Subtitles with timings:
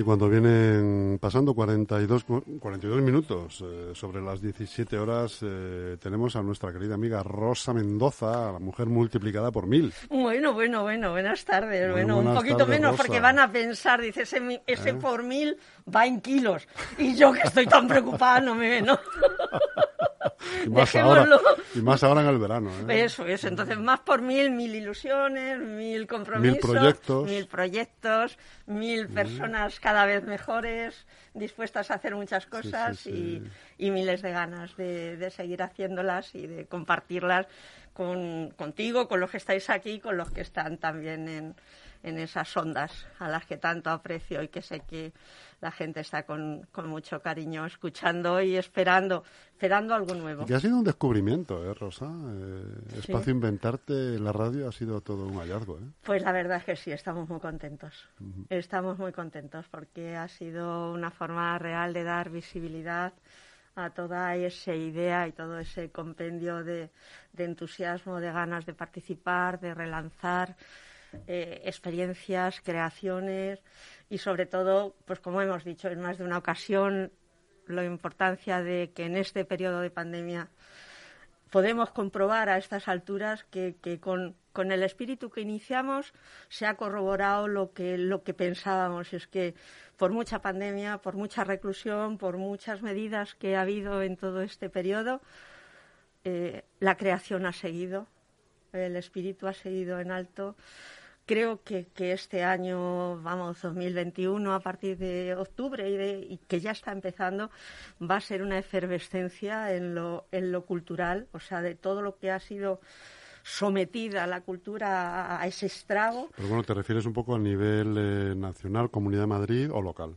[0.00, 2.24] Y cuando vienen pasando 42,
[2.58, 8.50] 42 minutos eh, sobre las 17 horas, eh, tenemos a nuestra querida amiga Rosa Mendoza,
[8.50, 9.92] la mujer multiplicada por mil.
[10.08, 11.92] Bueno, bueno, bueno, buenas tardes.
[11.92, 14.94] Bueno, un poquito menos porque van a pensar, dice, ese, ese ¿Eh?
[14.94, 15.58] por mil
[15.94, 16.66] va en kilos.
[16.96, 18.80] Y yo que estoy tan preocupada no me...
[18.80, 18.98] ¿no?
[20.66, 21.26] y, más ahora,
[21.74, 22.70] y más ahora en el verano.
[22.88, 23.04] ¿eh?
[23.04, 23.48] Eso, eso.
[23.48, 30.06] Entonces, más por mil, mil ilusiones, mil compromisos, mil proyectos, mil, proyectos, mil personas cada
[30.06, 33.42] vez mejores, dispuestas a hacer muchas cosas Y,
[33.78, 37.46] y, miles de ganas de, de, seguir haciéndolas y de compartirlas
[37.92, 41.54] con, contigo, con los que estáis aquí, con los que están también en,
[42.02, 45.12] en esas ondas a las que tanto aprecio y que sé que
[45.60, 50.46] la gente está con, con mucho cariño escuchando y esperando, esperando algo nuevo.
[50.46, 52.06] Que ha sido un descubrimiento, ¿eh, Rosa?
[52.06, 55.90] Eh, Espacio Inventarte en la radio ha sido todo un hallazgo, ¿eh?
[56.02, 58.08] Pues la verdad es que sí, estamos muy contentos.
[58.48, 63.12] Estamos muy contentos porque ha sido una forma real de dar visibilidad
[63.76, 66.90] a toda esa idea y todo ese compendio de,
[67.32, 70.56] de entusiasmo, de ganas de participar, de relanzar
[71.26, 73.60] eh, experiencias, creaciones
[74.08, 77.12] y sobre todo, pues como hemos dicho en más de una ocasión,
[77.66, 80.48] la importancia de que en este periodo de pandemia
[81.50, 86.12] podemos comprobar a estas alturas que, con, con, el espíritu que iniciamos
[86.48, 89.12] se ha corroborado lo que, lo que pensábamos.
[89.12, 89.54] Es que
[89.96, 94.70] por mucha pandemia, por mucha reclusión, por muchas medidas que ha habido en todo este
[94.70, 95.20] periodo,
[96.24, 98.06] eh, la creación ha seguido,
[98.72, 100.56] el espíritu ha seguido en alto
[101.30, 107.50] creo que, este año, vamos, 2021, a partir de octubre y, que ya está empezando,
[108.02, 112.18] va a ser una efervescencia en lo, en lo cultural, o sea, de todo lo
[112.18, 112.80] que ha sido
[113.44, 116.30] sometida la cultura a, ese estrago.
[116.34, 120.16] Pero bueno, ¿te refieres un poco a nivel eh, nacional, Comunidad de Madrid o local?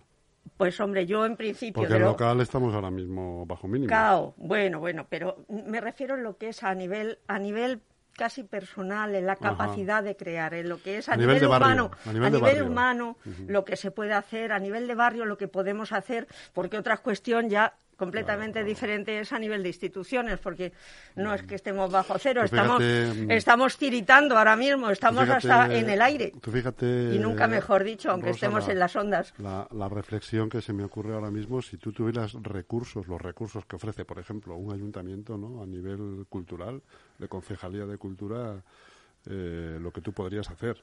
[0.57, 1.73] Pues hombre, yo en principio...
[1.83, 3.87] Porque local estamos ahora mismo bajo mínimo.
[3.87, 7.81] Cao, bueno, bueno, pero me refiero en lo que es a nivel, a nivel
[8.15, 12.13] casi personal, en la capacidad de crear, en lo que es a, nivel, humano, a
[12.13, 16.27] nivel, humano, lo que se puede hacer, a nivel de barrio, lo que podemos hacer,
[16.53, 20.73] porque otra cuestión ya completamente diferente es a nivel de instituciones, porque
[21.15, 25.73] no es que estemos bajo cero, pues estamos, mm, estamos tiritando ahora mismo, estamos hasta
[25.73, 26.33] en el aire.
[27.13, 29.33] y nunca mejor dicho, aunque estemos en las ondas.
[29.37, 33.65] La, la, reflexión que se me ocurre ahora mismo, si tú tuvieras recursos, los recursos
[33.65, 35.61] que ofrece, por ejemplo, un ayuntamiento ¿no?
[35.61, 36.81] a nivel cultural,
[37.19, 38.63] de concejalía de cultura,
[39.29, 40.81] eh, lo que tú podrías hacer.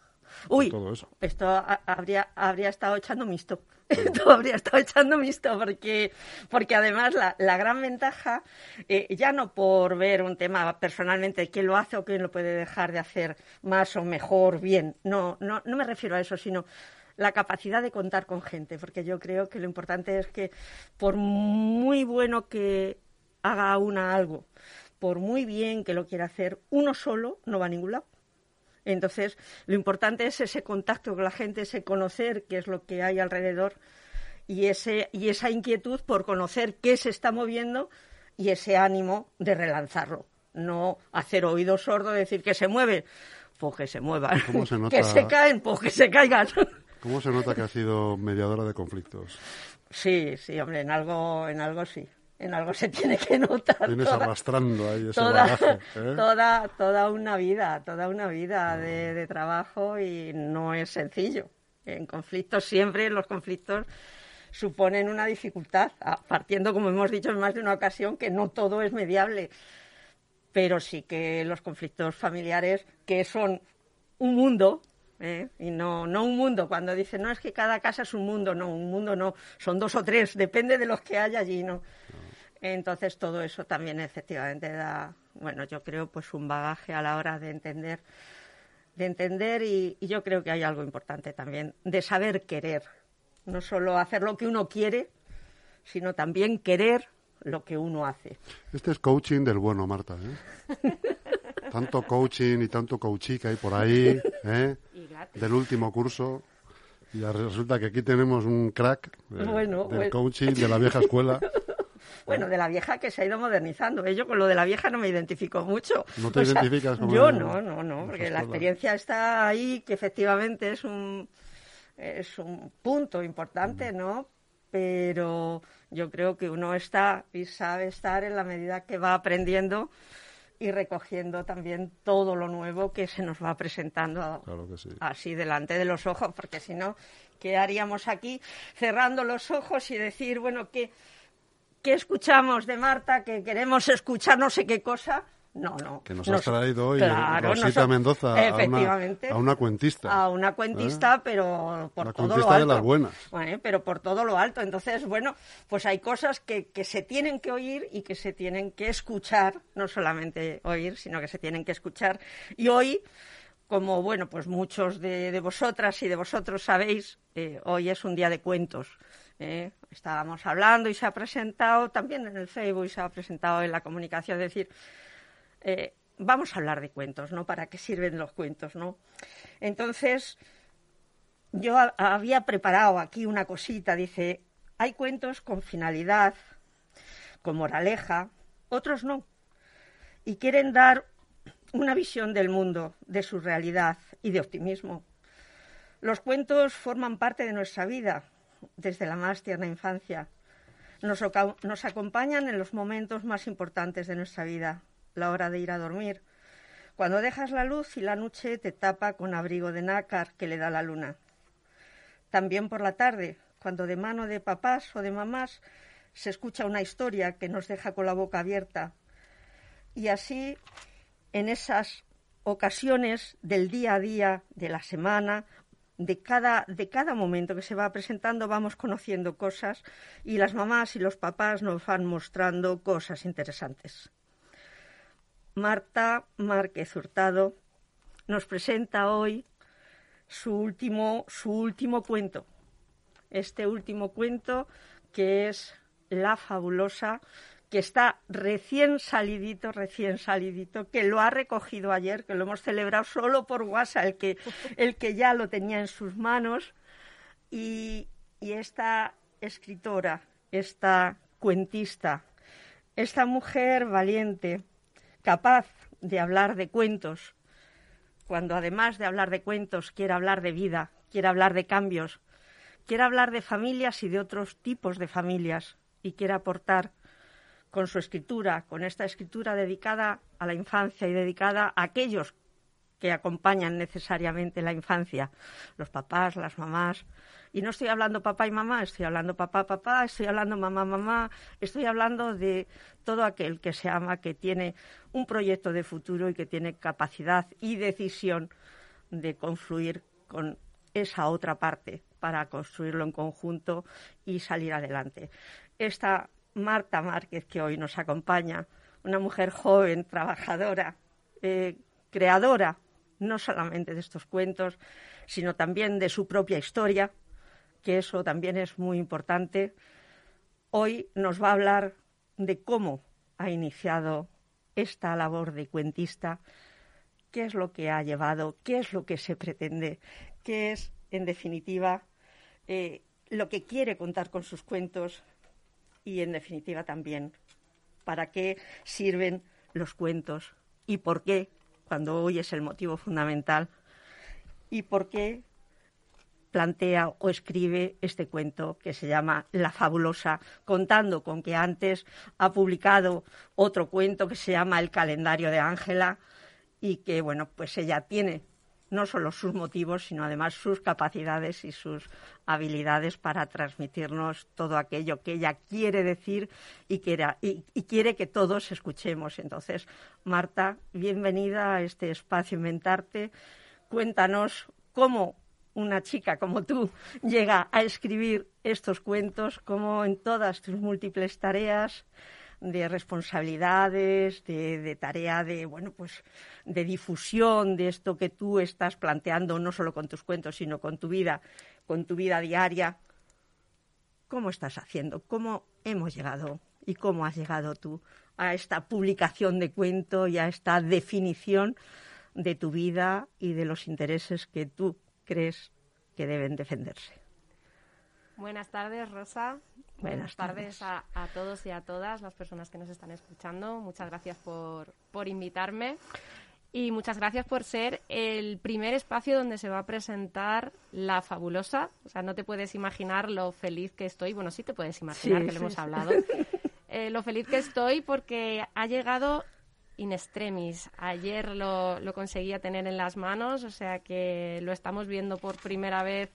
[0.48, 0.72] Uy,
[1.20, 3.60] esto habría, habría estado echando mixto.
[3.88, 6.12] esto habría estado echando mixto porque,
[6.48, 8.44] porque además la, la gran ventaja,
[8.88, 12.54] eh, ya no por ver un tema personalmente, quién lo hace o quién lo puede
[12.54, 16.64] dejar de hacer más o mejor, bien, no, no, no me refiero a eso, sino
[17.16, 20.52] la capacidad de contar con gente, porque yo creo que lo importante es que
[20.96, 22.98] por muy bueno que
[23.42, 24.46] haga una algo,
[24.98, 28.06] por muy bien que lo quiera hacer, uno solo no va a ningún lado.
[28.84, 29.36] Entonces,
[29.66, 33.18] lo importante es ese contacto con la gente, ese conocer qué es lo que hay
[33.18, 33.74] alrededor
[34.46, 37.90] y, ese, y esa inquietud por conocer qué se está moviendo
[38.36, 40.26] y ese ánimo de relanzarlo.
[40.54, 43.04] No hacer oído sordo, decir que se mueve,
[43.58, 44.40] pues que se muevan.
[44.90, 46.48] que se caen, pues que se caigan.
[47.00, 49.38] ¿Cómo se nota que ha sido mediadora de conflictos?
[49.90, 52.06] Sí, sí, hombre, en algo, en algo sí
[52.40, 53.86] en algo se tiene que notar.
[53.86, 55.78] Tienes arrastrando ahí ese toda, ¿eh?
[55.94, 61.50] toda, toda una vida, toda una vida de, de, trabajo y no es sencillo.
[61.84, 63.84] En conflictos siempre, los conflictos
[64.50, 65.92] suponen una dificultad,
[66.26, 69.50] partiendo, como hemos dicho en más de una ocasión, que no todo es mediable.
[70.52, 73.60] Pero sí que los conflictos familiares, que son
[74.18, 74.80] un mundo,
[75.20, 75.48] ¿eh?
[75.58, 76.68] y no, no un mundo.
[76.68, 79.78] Cuando dicen, no, es que cada casa es un mundo, no, un mundo no, son
[79.78, 81.82] dos o tres, depende de los que haya allí, ¿no?
[82.60, 87.38] Entonces todo eso también efectivamente da, bueno, yo creo pues un bagaje a la hora
[87.38, 88.00] de entender,
[88.96, 92.82] de entender y, yo creo que hay algo importante también de saber querer,
[93.46, 95.10] no solo hacer lo que uno quiere,
[95.84, 97.08] sino también querer
[97.42, 98.36] lo que uno hace.
[98.72, 100.16] Este es coaching del bueno, Marta.
[100.16, 100.98] ¿eh?
[101.72, 104.76] tanto coaching y tanto coachí que hay por ahí, ¿eh?
[105.34, 106.42] del último curso.
[107.12, 111.40] Y resulta que aquí tenemos un crack del coaching de la vieja escuela.
[112.30, 114.04] Bueno, de la vieja que se ha ido modernizando.
[114.04, 114.14] ¿eh?
[114.14, 116.04] Yo con lo de la vieja no me identifico mucho.
[116.18, 120.72] ¿No te identificas con Yo no, no, no, porque la experiencia está ahí, que efectivamente
[120.72, 121.28] es un,
[121.96, 124.28] es un punto importante, ¿no?
[124.70, 129.90] Pero yo creo que uno está y sabe estar en la medida que va aprendiendo
[130.60, 134.44] y recogiendo también todo lo nuevo que se nos va presentando
[135.00, 136.96] así delante de los ojos, porque si no,
[137.40, 138.40] ¿qué haríamos aquí
[138.74, 140.92] cerrando los ojos y decir, bueno, ¿qué,
[141.82, 143.24] qué escuchamos de Marta?
[143.24, 146.02] Que queremos escuchar no sé qué cosa no, no.
[146.04, 148.54] Que nos, has traído hoy Rosita Mendoza a
[149.36, 150.12] una, cuentista.
[150.12, 151.20] A una cuentista, ¿Eh?
[151.24, 152.66] pero por todo lo alto.
[152.66, 153.12] de las buenas.
[153.60, 154.60] pero por todo lo alto.
[154.60, 155.34] Entonces, bueno,
[155.66, 159.60] pues hay cosas que, que se tienen que oír y que se tienen que escuchar,
[159.74, 162.20] no solamente oír, sino que se tienen que escuchar.
[162.56, 163.02] Y hoy,
[163.66, 168.30] como, bueno, pues muchos de, vosotras y de vosotros sabéis, eh, hoy es un día
[168.30, 168.98] de cuentos.
[169.40, 169.72] ¿eh?
[169.90, 173.72] Estábamos hablando y se ha presentado también en el Facebook y se ha presentado en
[173.72, 174.68] la comunicación, es decir,
[175.62, 177.44] eh, vamos a hablar de cuentos, ¿no?
[177.44, 178.98] ¿Para qué sirven los cuentos, no?
[179.58, 180.38] Entonces,
[181.52, 184.42] yo había preparado aquí una cosita, dice,
[184.78, 186.34] hay cuentos con finalidad,
[187.42, 188.30] con moraleja,
[188.68, 189.26] otros no,
[190.24, 191.06] y quieren dar
[191.72, 195.04] una visión del mundo, de su realidad y de optimismo.
[196.00, 198.24] Los cuentos forman parte de nuestra vida
[198.76, 200.28] desde la más tierna infancia.
[201.02, 201.22] Nos,
[201.84, 204.82] acompañan en los momentos más importantes de nuestra vida,
[205.14, 206.22] la hora de ir a dormir,
[206.96, 210.58] cuando dejas la luz y la noche te tapa con abrigo de nácar que le
[210.58, 211.16] da la luna.
[212.28, 215.62] También por la tarde, cuando de mano de papás o de mamás
[216.12, 218.92] se escucha una historia que nos deja con la boca abierta.
[219.94, 220.58] Y así,
[221.32, 222.04] en esas
[222.42, 225.44] ocasiones del día a día, de la semana,
[226.00, 229.82] de cada, de cada momento que se va presentando, vamos conociendo cosas
[230.24, 234.10] y las mamás y los papás nos van mostrando cosas interesantes.
[235.54, 237.54] Marta Márquez Hurtado
[238.26, 239.44] nos presenta hoy
[240.26, 242.46] su último, su último cuento.
[243.28, 244.68] Este último cuento
[245.12, 245.74] que es
[246.08, 247.20] La Fabulosa,
[247.70, 253.04] que está recién salidito, recién salidito, que lo ha recogido ayer, que lo hemos celebrado
[253.04, 254.36] solo por WhatsApp, el que,
[254.76, 256.74] el que ya lo tenía en sus manos.
[257.50, 258.08] Y,
[258.40, 262.24] y esta escritora, esta cuentista,
[262.96, 264.62] esta mujer valiente,
[265.22, 265.66] capaz
[266.00, 267.34] de hablar de cuentos,
[268.26, 272.20] cuando además de hablar de cuentos quiere hablar de vida, quiere hablar de cambios,
[272.86, 276.92] quiere hablar de familias y de otros tipos de familias y quiere aportar
[277.70, 282.34] con su escritura, con esta escritura dedicada a la infancia y dedicada a aquellos
[282.98, 285.30] que acompañan necesariamente la infancia,
[285.76, 287.06] los papás, las mamás.
[287.52, 291.30] Y no estoy hablando papá y mamá, estoy hablando papá, papá, estoy hablando mamá, mamá,
[291.60, 292.68] estoy hablando de
[293.02, 294.74] todo aquel que se ama, que tiene
[295.12, 298.50] un proyecto de futuro y que tiene capacidad y decisión
[299.10, 300.58] de confluir con
[300.94, 303.84] esa otra parte para construirlo en conjunto
[304.24, 305.30] y salir adelante.
[305.78, 308.66] Esta Marta Márquez que hoy nos acompaña,
[309.04, 310.96] una mujer joven, trabajadora,
[311.42, 311.76] eh,
[312.10, 312.78] creadora
[313.18, 314.78] no solamente de estos cuentos,
[315.26, 317.12] sino también de su propia historia,
[317.82, 319.74] que eso también es muy importante.
[320.70, 321.94] Hoy nos va a hablar
[322.36, 323.04] de cómo
[323.38, 324.28] ha iniciado
[324.74, 326.40] esta labor de cuentista,
[327.30, 330.00] qué es lo que ha llevado, qué es lo que se pretende,
[330.42, 332.04] qué es, en definitiva,
[332.66, 335.22] eh, lo que quiere contar con sus cuentos
[336.04, 337.32] y, en definitiva, también
[338.04, 339.42] para qué sirven
[339.72, 340.54] los cuentos
[340.86, 341.50] y por qué
[341.84, 343.68] cuando hoy es el motivo fundamental,
[344.70, 345.42] y por qué
[346.52, 352.06] plantea o escribe este cuento que se llama La fabulosa, contando con que antes
[352.38, 353.24] ha publicado
[353.56, 356.18] otro cuento que se llama El calendario de Ángela
[356.80, 358.42] y que bueno, pues ella tiene
[358.90, 362.10] no solo sus motivos, sino además sus capacidades y sus
[362.44, 366.50] habilidades para transmitirnos todo aquello que ella quiere decir
[366.88, 369.38] y quiere, y, quiere que todos escuchemos.
[369.38, 369.86] Entonces,
[370.24, 373.30] Marta, bienvenida a este espacio Inventarte.
[373.88, 375.36] Cuéntanos cómo
[375.74, 376.90] una chica como tú
[377.22, 382.04] llega a escribir estos cuentos, cómo en todas tus múltiples tareas
[382.60, 386.22] de responsabilidades, de, tarea de, bueno, pues
[386.64, 390.98] de difusión de esto que tú estás planteando, no solo con tus cuentos, sino con
[390.98, 391.40] tu vida,
[391.86, 392.98] con tu vida diaria.
[394.28, 395.20] ¿Cómo estás haciendo?
[395.20, 398.02] ¿Cómo hemos llegado y cómo has llegado tú
[398.36, 401.76] a esta publicación de cuento y a esta definición
[402.34, 405.72] de tu vida y de los intereses que tú crees
[406.14, 407.19] que deben defenderse?
[408.40, 409.58] Buenas tardes, Rosa.
[409.98, 411.04] Buenas, tardes, a,
[411.34, 413.80] todos y a todas las personas que nos están escuchando.
[413.80, 415.98] Muchas gracias por, por invitarme
[416.72, 421.90] y muchas gracias por ser el primer espacio donde se va a presentar La Fabulosa.
[422.06, 424.32] O sea, no te puedes imaginar lo feliz que estoy.
[424.32, 426.10] Bueno, sí te puedes imaginar que lo hemos hablado.
[426.92, 429.44] Eh, lo feliz que estoy porque ha llegado
[429.96, 430.90] in extremis.
[430.96, 435.56] Ayer lo, lo conseguía tener en las manos, o sea que lo estamos viendo por
[435.56, 436.32] primera vez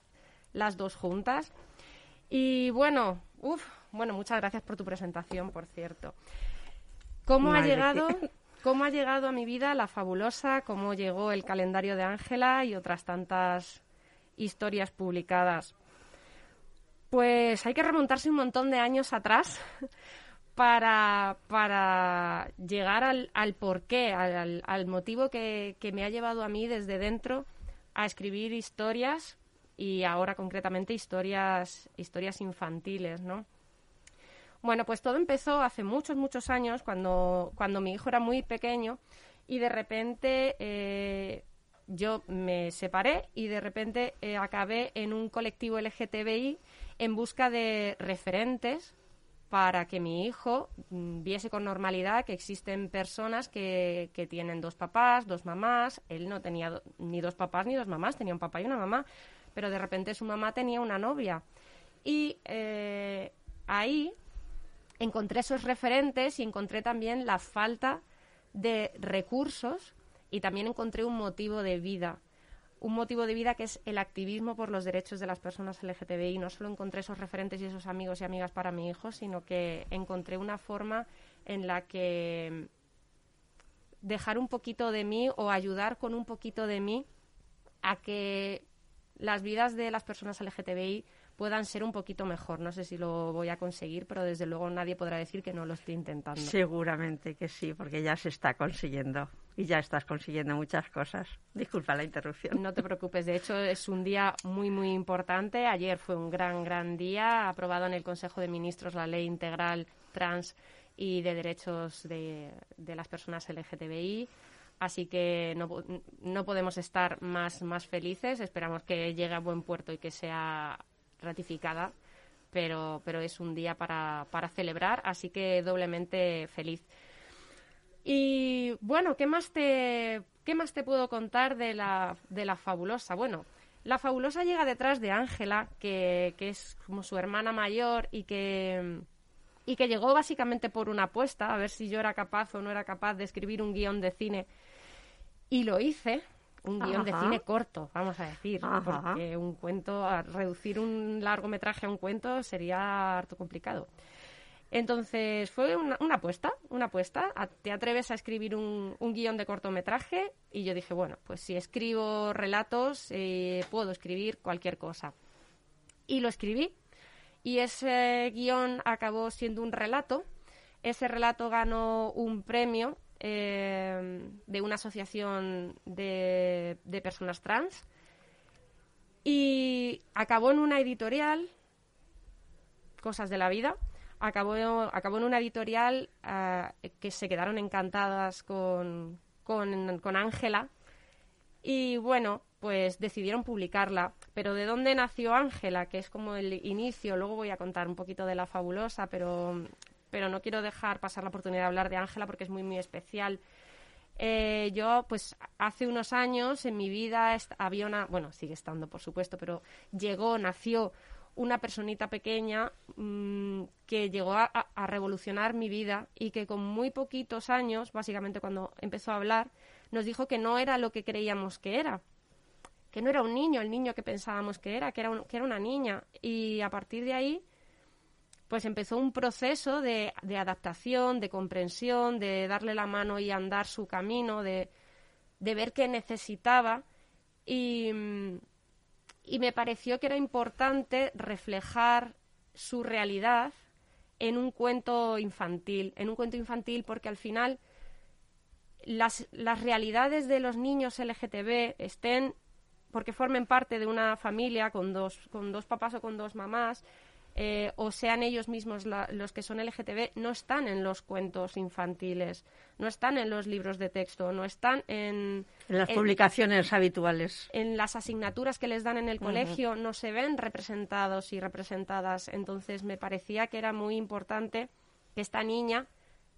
[0.54, 1.52] las dos juntas.
[2.30, 6.14] Y bueno, uff, bueno, muchas gracias por tu presentación, por cierto.
[7.26, 8.08] ¿Cómo ha llegado,
[8.64, 12.76] cómo ha llegado a mi vida la fabulosa, cómo llegó el calendario de Ángela y
[12.76, 13.82] otras tantas
[14.38, 15.76] historias publicadas?
[17.10, 19.60] Pues hay que remontarse un montón de años atrás
[20.56, 26.50] para, para llegar al, al porqué, al, al motivo que, que me ha llevado a
[26.50, 27.46] mí desde dentro
[27.94, 29.38] a escribir historias
[29.78, 33.46] y ahora concretamente historias, historias infantiles, ¿no?
[34.62, 38.98] Bueno, pues todo empezó hace muchos, muchos años, cuando, cuando mi hijo era muy pequeño
[39.48, 41.44] y de repente eh,
[41.88, 46.58] yo me separé y de repente eh, acabé en un colectivo LGTBI
[46.98, 48.96] en busca de referentes
[49.50, 54.76] para que mi hijo mm, viese con normalidad que existen personas que, que, tienen dos
[54.76, 56.02] papás, dos mamás.
[56.10, 59.06] Él no tenía ni dos papás ni dos mamás, tenía un papá y una mamá
[59.56, 61.42] pero de repente su mamá tenía una novia.
[62.04, 63.32] Y eh,
[63.66, 64.14] ahí
[65.00, 68.02] encontré esos referentes y encontré también la falta
[68.54, 69.96] de recursos
[70.30, 72.20] y también encontré un motivo de vida.
[72.82, 76.38] Un motivo de vida que es el activismo por los derechos de las personas LGTBI.
[76.38, 79.88] No solo encontré esos referentes y esos amigos y amigas para mi hijo, sino que
[79.90, 81.08] encontré una forma
[81.46, 82.68] en la que
[84.02, 87.06] dejar un poquito de mí o ayudar con un poquito de mí
[87.82, 88.64] a que
[89.18, 91.06] las vidas de las personas LGTBI
[91.36, 92.60] puedan ser un poquito mejor.
[92.60, 95.66] No sé si lo voy a conseguir, pero desde luego nadie podrá decir que no
[95.66, 96.40] lo estoy intentando.
[96.40, 101.28] Seguramente que sí, porque ya se está consiguiendo y ya estás consiguiendo muchas cosas.
[101.54, 102.62] Disculpa la interrupción.
[102.62, 105.66] No te preocupes, de hecho es un día muy, muy importante.
[105.66, 107.50] Ayer fue un gran, gran día.
[107.50, 110.56] Aprobado en el Consejo de Ministros la Ley Integral Trans
[110.98, 114.30] y de Derechos de, de las Personas LGTBI.
[114.80, 115.70] Así que no,
[116.22, 118.40] no podemos estar más, más felices.
[118.40, 120.78] Esperamos que llegue a buen puerto y que sea
[121.22, 121.92] ratificada.
[122.52, 126.82] Pero, pero es un día para, para celebrar, así que doblemente feliz.
[128.06, 133.14] Y bueno, ¿qué más te, qué más te puedo contar de la, de la fabulosa?
[133.16, 133.46] Bueno,
[133.84, 139.02] la fabulosa llega detrás de Ángela, que, que es como su hermana mayor y que,
[139.66, 142.72] y que llegó básicamente por una apuesta, a ver si yo era capaz o no
[142.72, 144.46] era capaz de escribir un guion de cine
[145.50, 146.22] y lo hice,
[146.64, 151.90] un guion de cine corto, vamos a decir, porque un cuento, reducir un largometraje a
[151.90, 153.88] un cuento sería harto complicado.
[154.72, 157.32] Entonces fue una, apuesta, una apuesta.
[157.62, 161.56] Te atreves a escribir un, un, guion de cortometraje y yo dije, bueno, pues si
[161.56, 165.14] escribo relatos eh, puedo escribir cualquier cosa.
[166.08, 166.74] Y lo escribí
[167.46, 170.26] y ese guion acabó siendo un relato.
[170.82, 177.86] Ese relato ganó un premio eh, de una asociación de, personas trans.
[179.24, 181.52] Y acabó en una editorial,
[183.00, 183.76] Cosas de la Vida,
[184.20, 189.20] acabó, en una editorial eh, que se quedaron encantadas con
[190.16, 190.70] Ángela.
[191.62, 194.16] Y bueno, pues decidieron publicarla.
[194.34, 195.86] Pero ¿de dónde nació Ángela?
[195.86, 199.68] Que es como el inicio, luego voy a contar un poquito de la fabulosa, pero
[200.10, 202.80] pero no quiero dejar pasar la oportunidad de hablar de Ángela porque es muy, muy
[202.80, 203.40] especial.
[204.18, 209.00] Eh, yo, pues, hace unos años en mi vida había una, bueno, sigue estando, por
[209.00, 210.92] supuesto, pero llegó, nació
[211.36, 214.50] una personita pequeña mmm, que llegó a,
[214.88, 219.52] revolucionar mi vida y que con muy poquitos años, básicamente cuando empezó a hablar,
[219.92, 222.02] nos dijo que no era lo que creíamos que era,
[222.96, 225.36] que no era un niño, el niño que pensábamos que era, que era, un, que
[225.36, 226.02] era una niña.
[226.22, 227.44] Y a partir de ahí
[228.48, 233.68] pues empezó un proceso de, de, adaptación, de comprensión, de darle la mano y andar
[233.68, 234.70] su camino, de,
[235.42, 236.84] de ver qué necesitaba.
[237.46, 237.90] Y,
[239.26, 242.16] y, me pareció que era importante reflejar
[242.54, 243.52] su realidad
[244.20, 247.60] en un cuento infantil, en un cuento infantil porque al final
[248.86, 252.36] las, las realidades de los niños LGTB estén
[252.96, 256.86] porque formen parte de una familia con dos, con dos papás o con dos mamás,
[257.36, 262.46] eh, o sean ellos mismos los que son LGTB, no están en los cuentos infantiles,
[262.78, 265.46] no están en los libros de texto, no están en...
[265.68, 267.50] En las publicaciones habituales.
[267.52, 272.30] En las asignaturas que les dan en el colegio no se ven representados y representadas.
[272.30, 274.70] Entonces me parecía que era muy importante
[275.14, 275.88] que esta niña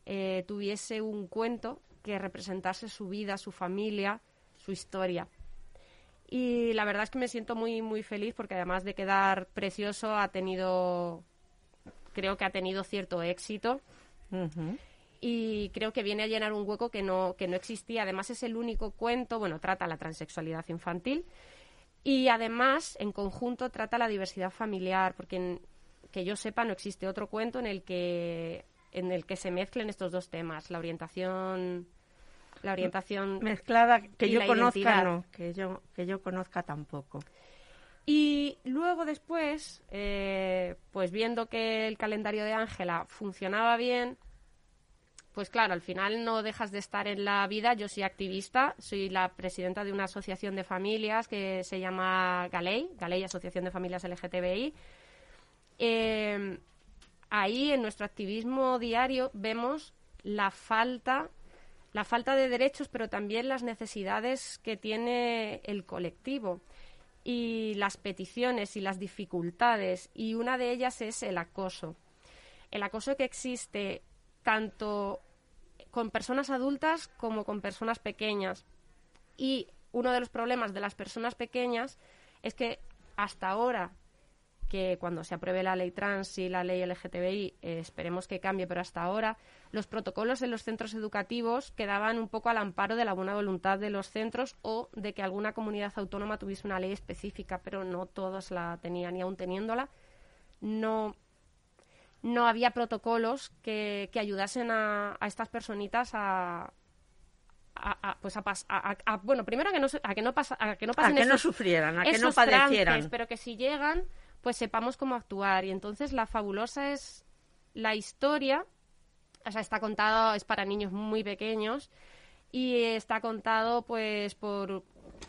[0.07, 4.21] eh, tuviese un cuento que representase su vida, su familia,
[4.55, 5.27] su historia.
[6.27, 10.15] Y la verdad es que me siento muy, muy feliz porque además de quedar precioso,
[10.15, 11.23] ha tenido,
[12.13, 13.81] creo que ha tenido cierto éxito.
[15.21, 18.03] y creo que viene a llenar un hueco que no, que no existía.
[18.03, 21.25] Además es el único cuento, bueno, trata la transexualidad infantil
[22.03, 25.59] y además en conjunto trata la diversidad familiar, porque
[26.11, 29.89] que yo sepa no existe otro cuento en el que en el que se mezclen
[29.89, 31.87] estos dos temas, la orientación
[32.63, 37.19] la orientación mezclada que yo conozca no, que yo que yo conozca tampoco.
[38.09, 44.17] Y luego después, eh, pues viendo que el calendario de Ángela funcionaba bien,
[45.33, 47.73] pues claro, al final no dejas de estar en la vida.
[47.73, 52.89] Yo soy activista, soy la presidenta de una asociación de familias que se llama Galei,
[52.97, 54.73] Galei Asociación de Familias LGTBI.
[55.77, 56.57] Em,
[57.29, 61.29] ahí en nuestro activismo diario vemos la falta
[61.97, 66.61] la falta de derechos, pero también las necesidades que tiene el colectivo
[67.23, 70.11] y las peticiones y las dificultades.
[70.13, 71.95] Y una de ellas es el acoso.
[72.69, 74.03] El acoso que existe
[74.43, 75.21] tanto
[75.89, 78.63] con personas adultas como con personas pequeñas.
[79.35, 81.97] Y uno de los problemas de las personas pequeñas
[82.43, 82.79] es que
[83.15, 83.89] hasta ahora,
[84.67, 88.67] que cuando se apruebe la ley trans y la ley LGTBI, eh, esperemos que cambie,
[88.67, 89.37] pero hasta ahora
[89.71, 93.79] los protocolos en los centros educativos quedaban un poco al amparo de la buena voluntad
[93.79, 98.05] de los centros o de que alguna comunidad autónoma tuviese una ley específica, pero no
[98.05, 99.89] todos la tenían y aún teniéndola,
[100.61, 101.15] no
[102.23, 106.73] no había protocolos que, que ayudasen a, a, estas personitas a,
[107.75, 110.93] a, pues a, bueno primero a que no a que no pasa a que no
[110.93, 113.07] pasen a que no sufrieran a que no padecieran.
[113.09, 114.03] pero que si llegan
[114.47, 117.25] pues sepamos cómo actuar y entonces la fabulosa es
[117.73, 118.65] la historia
[119.45, 121.91] o sea está contado es para niños muy pequeños
[122.51, 124.83] y está contado pues por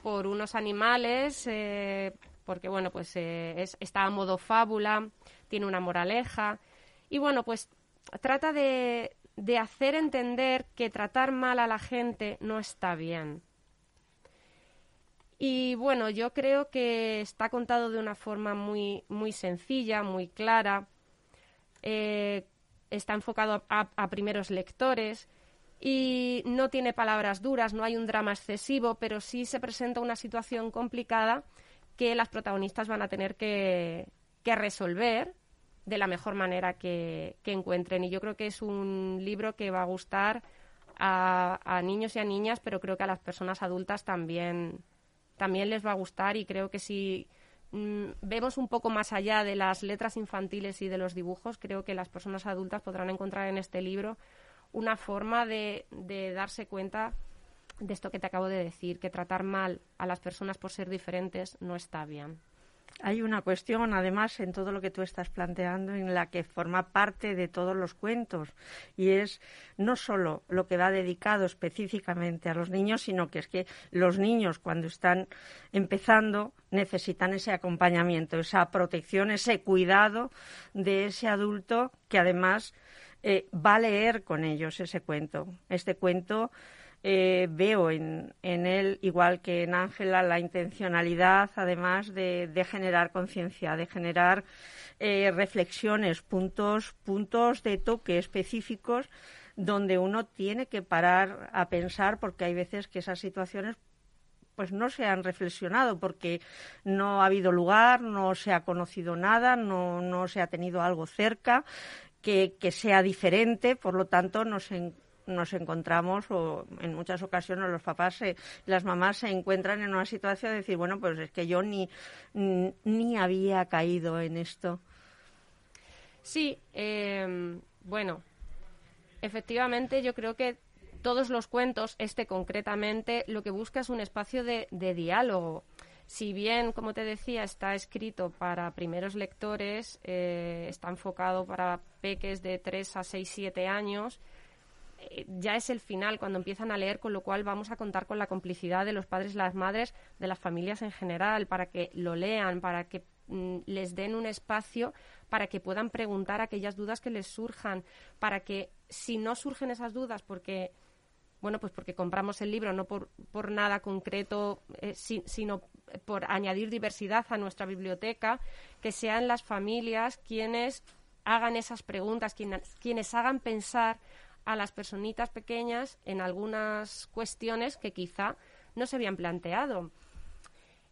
[0.05, 5.11] por unos animales eh, porque bueno pues eh, es, está a modo fábula
[5.49, 6.61] tiene una moraleja
[7.11, 7.69] y bueno, pues
[8.21, 13.43] trata de, de hacer entender que tratar mal a la gente no está bien.
[15.39, 20.89] Y bueno, yo creo que está contado de una forma muy, muy sencilla, muy clara.
[21.83, 22.45] Eh,
[22.91, 25.29] está enfocado a, primeros lectores
[25.81, 30.17] y no tiene palabras duras, no hay un drama excesivo, pero sí se presenta una
[30.17, 31.45] situación complicada
[31.97, 34.09] que las protagonistas van a tener que,
[34.43, 35.35] que resolver
[35.89, 38.05] de la mejor manera que, encuentren.
[38.05, 40.43] Y yo creo que es un libro que va a gustar
[40.99, 44.85] a, niños y a niñas, pero creo que a las personas adultas también,
[45.39, 47.29] también les va a gustar y creo que si
[47.71, 51.85] mm, vemos un poco más allá de las letras infantiles y de los dibujos, creo
[51.85, 54.19] que las personas adultas podrán encontrar en este libro
[54.73, 57.15] una forma de, de darse cuenta
[57.81, 60.91] de esto que te acabo de decir, que tratar mal a las personas por ser
[60.91, 62.41] diferentes no está bien.
[63.01, 66.89] Hay una cuestión, además, en todo lo que tú estás planteando, en la que forma
[66.89, 68.49] parte de todos los cuentos,
[68.97, 69.41] y es
[69.77, 74.19] no solo lo que va dedicado específicamente a los niños, sino que es que los
[74.19, 75.29] niños, cuando están
[75.73, 80.33] empezando, necesitan ese acompañamiento, esa protección, ese cuidado
[80.75, 82.75] de ese adulto que además
[83.23, 85.47] eh, va a leer con ellos ese cuento.
[85.69, 86.51] Este cuento
[87.03, 93.77] eh, veo en, en, él, igual que en Ángela, la intencionalidad, además, de, generar conciencia,
[93.77, 94.45] de generar
[94.99, 99.09] eh, reflexiones, puntos, puntos de toque específicos
[99.55, 103.77] donde uno tiene que parar a pensar porque hay veces que esas situaciones
[104.55, 106.41] pues no se han reflexionado porque
[106.83, 111.07] no ha habido lugar, no se ha conocido nada, no, no se ha tenido algo
[111.07, 111.65] cerca
[112.23, 114.95] que, que sea diferente, por lo tanto nos, en,
[115.29, 118.21] nos encontramos o en muchas ocasiones los papás,
[118.67, 121.89] las mamás se encuentran en una situación de decir, bueno, pues es que yo ni,
[122.35, 124.81] ni había caído en esto.
[126.23, 128.23] Sí, em, bueno,
[129.23, 130.59] efectivamente yo creo que
[131.03, 135.65] todos los cuentos, este concretamente, lo que busca es un espacio de, diálogo.
[136.07, 142.43] Si bien, como te decía, está escrito para primeros lectores, eh, está enfocado para peques
[142.43, 144.21] de 3 a 6, 7 años,
[145.27, 148.19] ya es el final cuando empiezan a leer, con lo cual vamos a contar con
[148.19, 152.17] la complicidad de los padres las madres, de las familias en general, para que lo
[152.17, 154.93] lean, para que mm, les den un espacio
[155.29, 157.85] para que puedan preguntar aquellas dudas que les surjan,
[158.19, 160.73] para que si no surgen esas dudas porque
[161.41, 165.63] bueno, pues porque compramos el libro no por, por nada concreto, eh, sino
[166.05, 168.41] por añadir diversidad a nuestra biblioteca,
[168.81, 170.83] que sean las familias quienes
[171.25, 173.99] hagan esas preguntas, quienes hagan pensar
[174.49, 178.37] a las personitas pequeñas en algunas cuestiones que quizá
[178.75, 179.91] no se habían planteado.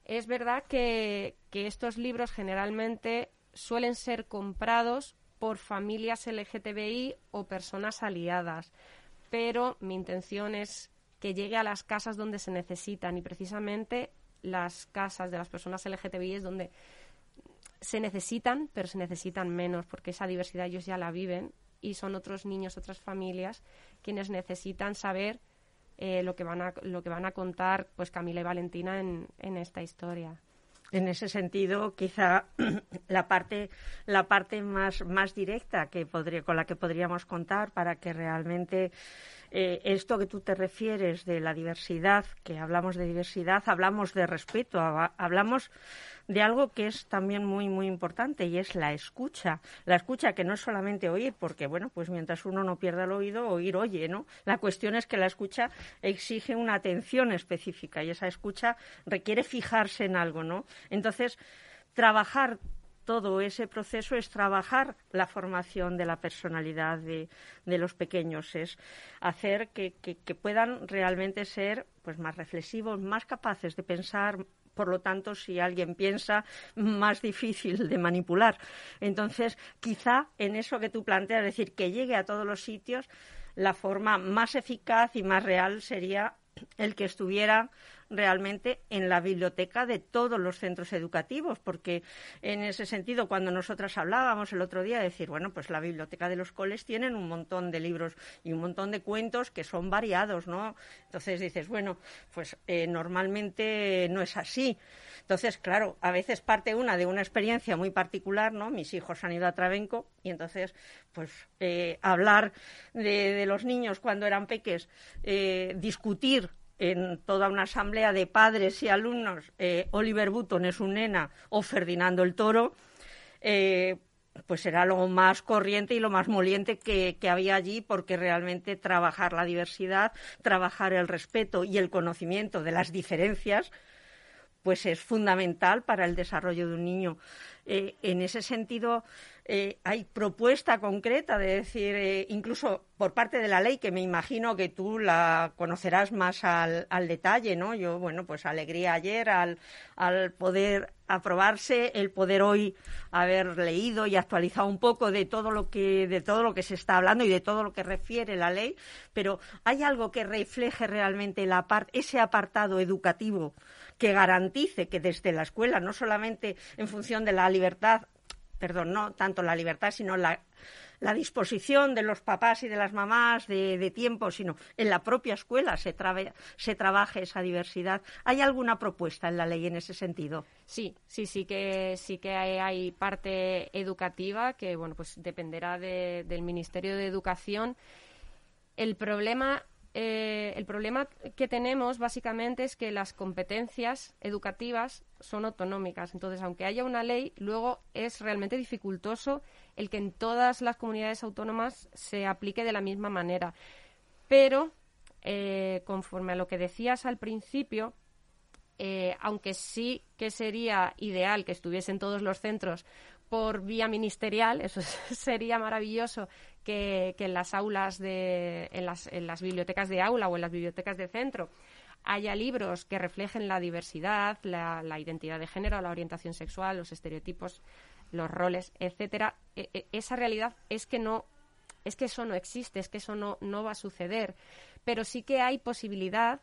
[0.05, 8.75] Es verdad que, estos libros generalmente suelen ser comprados por familias LGTBI o personas aliadas.
[9.31, 14.11] Pero mi intención es que llegue a las casas donde se necesitan y precisamente
[14.43, 16.71] las casas de las personas LGTBI es donde
[17.81, 22.15] se necesitan, pero se necesitan menos, porque esa diversidad ellos ya la viven y son
[22.15, 23.63] otros niños, otras familias
[24.03, 25.41] quienes necesitan saber
[25.99, 29.29] eh, lo que van a lo que van a contar pues Camila y Valentina en,
[29.39, 30.41] en esta historia.
[30.93, 32.45] En ese sentido, quizá
[33.09, 33.71] la parte,
[34.07, 38.93] la parte más, más directa que podría, con la que podríamos contar para que realmente
[39.51, 44.27] eh, esto que tú te refieres de la diversidad, que hablamos de diversidad, hablamos de
[44.27, 45.71] respeto, hablamos
[46.29, 49.61] de algo que es también muy, muy importante y es la escucha.
[49.85, 53.13] La escucha que no es solamente oír, porque, bueno, pues mientras uno no pierda el
[53.13, 54.27] oído, oír oye, ¿no?
[54.45, 55.71] La cuestión es que la escucha
[56.03, 60.65] exige una atención específica y esa escucha requiere fijarse en algo, ¿no?
[60.91, 61.39] Entonces,
[61.95, 62.59] trabajar
[63.05, 67.29] todo ese proceso es trabajar la formación de la personalidad de,
[67.65, 68.77] los pequeños, es
[69.21, 74.45] hacer que, que, puedan realmente ser pues más reflexivos, más capaces de pensar
[74.77, 76.45] por lo tanto, si alguien piensa,
[76.77, 78.59] más difícil de manipular.
[79.01, 83.09] Entonces, quizá en eso que tú planteas, es decir, que llegue a todos los sitios,
[83.57, 86.35] la forma más eficaz y más real sería
[86.77, 87.71] el que estuviera
[88.11, 92.03] realmente en la biblioteca de todos los centros educativos, porque
[92.43, 96.37] en ese sentido, cuando nosotras hablábamos el otro día, decir, bueno, pues la biblioteca de
[96.37, 100.47] los coles tienen un montón de libros y un montón de cuentos que son variados,
[100.47, 100.77] ¿no?
[101.05, 101.99] Entonces dices, bueno,
[102.33, 104.79] pues eh, normalmente no es así.
[105.21, 108.71] Entonces, claro, a veces parte una de una experiencia muy particular, ¿no?
[108.71, 110.75] Mis hijos han ido a Travenco y entonces,
[111.13, 112.53] pues, eh, hablar
[112.95, 114.89] de, los niños cuando eran peques,
[115.23, 120.95] eh, discutir en toda una asamblea de padres y alumnos eh, Oliver Button es un
[120.95, 122.75] nena o Ferdinando el Toro,
[123.41, 123.97] eh,
[124.47, 129.33] pues era lo más corriente y lo más moliente que, había allí, porque realmente trabajar
[129.33, 130.13] la diversidad,
[130.43, 133.73] trabajar el respeto y el conocimiento de las diferencias,
[134.63, 137.19] pues es fundamental para el desarrollo de un niño.
[137.65, 139.05] Eh, en ese sentido,
[139.49, 144.01] eh, hay propuesta concreta de decir, eh, incluso por parte de la ley, que me
[144.01, 147.75] imagino que tú la conocerás más al, detalle, ¿no?
[147.75, 149.61] Yo, bueno, pues alegría ayer al,
[149.95, 152.75] al poder aprobarse, el poder hoy
[153.13, 156.75] haber leído y actualizado un poco de todo lo que de todo lo que se
[156.75, 158.75] está hablando y de todo lo que refiere la ley,
[159.13, 161.49] pero hay algo que refleje realmente
[161.93, 163.55] ese apartado educativo
[163.99, 168.03] que garantice que desde la escuela, no solamente en función de la libertad
[168.59, 170.41] perdón, no tanto la libertad, sino la,
[171.15, 175.77] disposición de los papás y de las mamás de, tiempo, sino en la propia escuela
[175.77, 175.95] se,
[176.57, 178.03] se trabaje esa diversidad.
[178.25, 180.45] ¿Hay alguna propuesta en la ley en ese sentido?
[180.65, 186.97] Sí, sí, sí que sí que hay, parte educativa que bueno pues dependerá del Ministerio
[186.97, 187.77] de Educación.
[188.77, 189.63] El problema
[189.99, 196.13] eh, el problema que tenemos básicamente es que las competencias educativas son autonómicas.
[196.13, 199.41] Entonces, aunque haya una ley, luego es realmente dificultoso
[199.75, 203.55] el que en todas las comunidades autónomas se aplique de la misma manera.
[204.29, 204.71] Pero,
[205.23, 207.95] eh, conforme a lo que decías al principio,
[208.79, 212.85] eh, aunque sí que sería ideal que estuviesen en todos los centros
[213.29, 216.29] por vía ministerial, eso sería maravilloso
[216.65, 220.51] que, en las aulas de, en las, en las bibliotecas de aula o en las
[220.51, 221.49] bibliotecas de centro
[222.07, 227.63] haya libros que reflejen la diversidad, la, identidad de género, la orientación sexual, los estereotipos,
[228.13, 229.35] los roles, etcétera.
[229.57, 231.27] E, e, esa realidad es que no,
[231.85, 234.37] es que eso no existe, es que eso no, no va a suceder.
[234.85, 236.41] Pero sí que hay posibilidad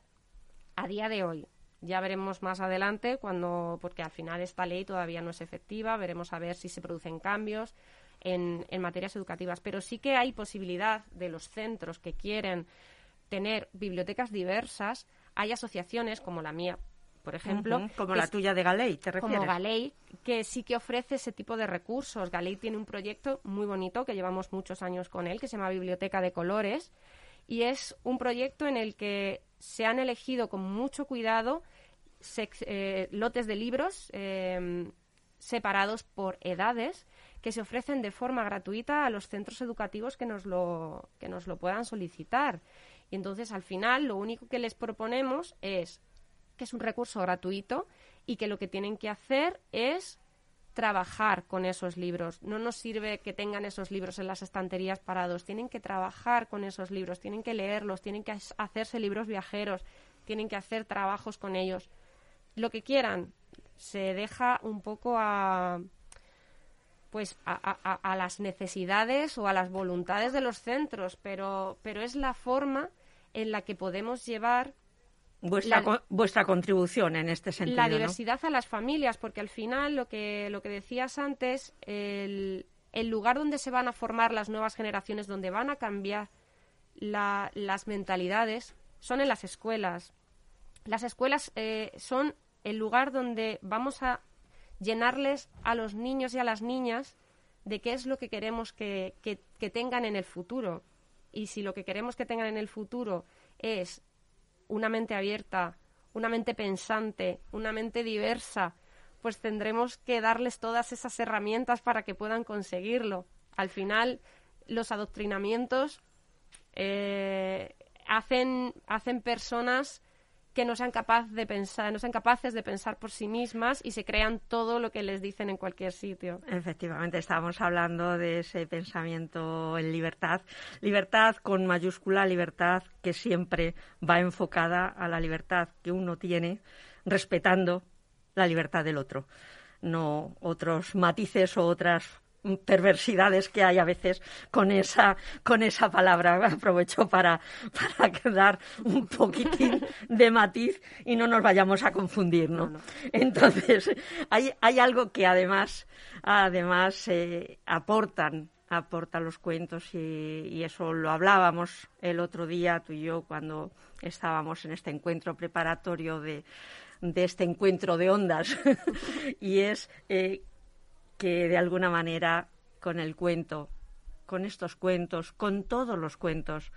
[0.75, 1.47] a día de hoy
[1.83, 6.33] ya veremos más adelante cuando, porque al final esta ley todavía no es efectiva, veremos
[6.33, 7.75] a ver si se producen cambios
[8.21, 9.59] en, en materias educativas.
[9.59, 12.67] Pero sí que hay posibilidad de los centros que quieren
[13.29, 16.77] tener bibliotecas diversas, hay asociaciones como la mía,
[17.23, 17.89] por ejemplo.
[17.97, 19.37] como la tuya de Galei, ¿te refieres?
[19.37, 19.93] Como Galei,
[20.23, 22.29] que sí que ofrece ese tipo de recursos.
[22.29, 25.69] Galei tiene un proyecto muy bonito que llevamos muchos años con él, que se llama
[25.69, 26.91] Biblioteca de Colores,
[27.47, 31.63] y es un proyecto en el que se han elegido con mucho cuidado
[32.61, 34.91] eh, lotes de libros em,
[35.39, 37.05] separados por edades
[37.41, 41.45] que se ofrecen de forma gratuita a los centros educativos que nos lo, que nos
[41.45, 42.61] lo puedan solicitar.
[43.11, 45.99] Y entonces, al final, lo único que les proponemos es
[46.55, 47.87] que es un recurso gratuito
[48.25, 50.19] y que lo que tienen que hacer es
[50.73, 52.41] trabajar con esos libros.
[52.41, 55.43] No nos sirve que tengan esos libros en las estanterías parados.
[55.43, 59.85] Tienen que trabajar con esos libros, tienen que leerlos, tienen que hacerse libros viajeros,
[60.25, 61.89] tienen que hacer trabajos con ellos
[62.55, 63.33] lo que quieran.
[63.77, 65.81] Se deja un poco a
[67.09, 72.33] pues a, las necesidades o a las voluntades de los centros, pero, pero es la
[72.33, 72.89] forma
[73.35, 74.73] en la que podemos llevar
[75.39, 77.77] vuestra, vuestra contribución en este sentido.
[77.77, 82.65] La diversidad a las familias, porque al final lo que, lo que decías antes, el,
[82.93, 86.29] el lugar donde se van a formar las nuevas generaciones, donde van a cambiar
[86.95, 90.13] las mentalidades, son en las escuelas.
[90.85, 92.33] Las escuelas eh, son
[92.63, 94.21] el lugar donde vamos a
[94.79, 97.15] llenarles a los niños y a las niñas
[97.65, 99.15] de qué es lo que queremos que,
[99.73, 100.83] tengan en el futuro.
[101.31, 103.25] Y si lo que queremos que tengan en el futuro
[103.57, 104.01] es
[104.67, 105.77] una mente abierta,
[106.13, 108.75] una mente pensante, una mente diversa,
[109.21, 113.25] pues tendremos que darles todas esas herramientas para que puedan conseguirlo.
[113.55, 114.19] Al final,
[114.67, 116.01] los adoctrinamientos
[116.73, 120.01] eh, hacen, hacen personas
[120.53, 123.91] que no sean, capaz de pensar, no sean capaces de pensar por sí mismas y
[123.91, 126.41] se crean todo lo que les dicen en cualquier sitio.
[126.47, 130.41] Efectivamente, estábamos hablando de ese pensamiento en libertad.
[130.81, 133.75] Libertad con mayúscula, libertad que siempre
[134.07, 136.61] va enfocada a la libertad que uno tiene,
[137.05, 137.83] respetando
[138.35, 139.27] la libertad del otro,
[139.81, 142.22] no otros matices o otras
[142.65, 146.45] perversidades que hay a veces con esa, con esa palabra.
[146.53, 147.39] Aprovecho para,
[147.97, 152.71] para dar un poquitín de matiz y no nos vayamos a confundir, ¿no?
[153.11, 153.89] Entonces,
[154.29, 155.87] hay, hay algo que además,
[156.21, 162.93] además eh, aportan aportan los cuentos y, y, eso lo hablábamos el otro día tú
[162.93, 166.43] y yo cuando estábamos en este encuentro preparatorio de,
[167.03, 168.57] de este encuentro de ondas
[169.39, 170.41] y es eh,
[171.23, 172.49] que de alguna manera
[172.81, 173.69] con el cuento,
[174.25, 176.73] con estos cuentos, con todos los cuentos,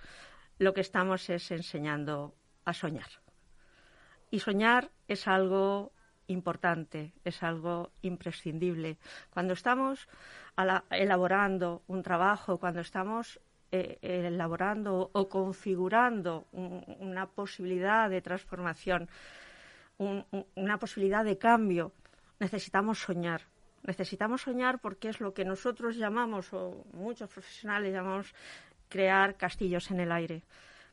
[0.60, 2.32] lo que estamos es enseñando
[2.64, 3.08] a soñar.
[4.30, 5.90] Y soñar es algo
[6.28, 8.98] importante, es algo imprescindible.
[9.30, 10.06] Cuando estamos
[10.90, 13.40] elaborando un trabajo, cuando estamos
[13.72, 19.08] eh, elaborando o configurando una posibilidad de transformación,
[19.98, 21.90] una posibilidad de cambio,
[22.38, 23.42] necesitamos soñar.
[23.86, 28.34] Necesitamos soñar porque es lo que nosotros llamamos, o muchos profesionales llamamos,
[28.88, 30.42] crear castillos en el aire.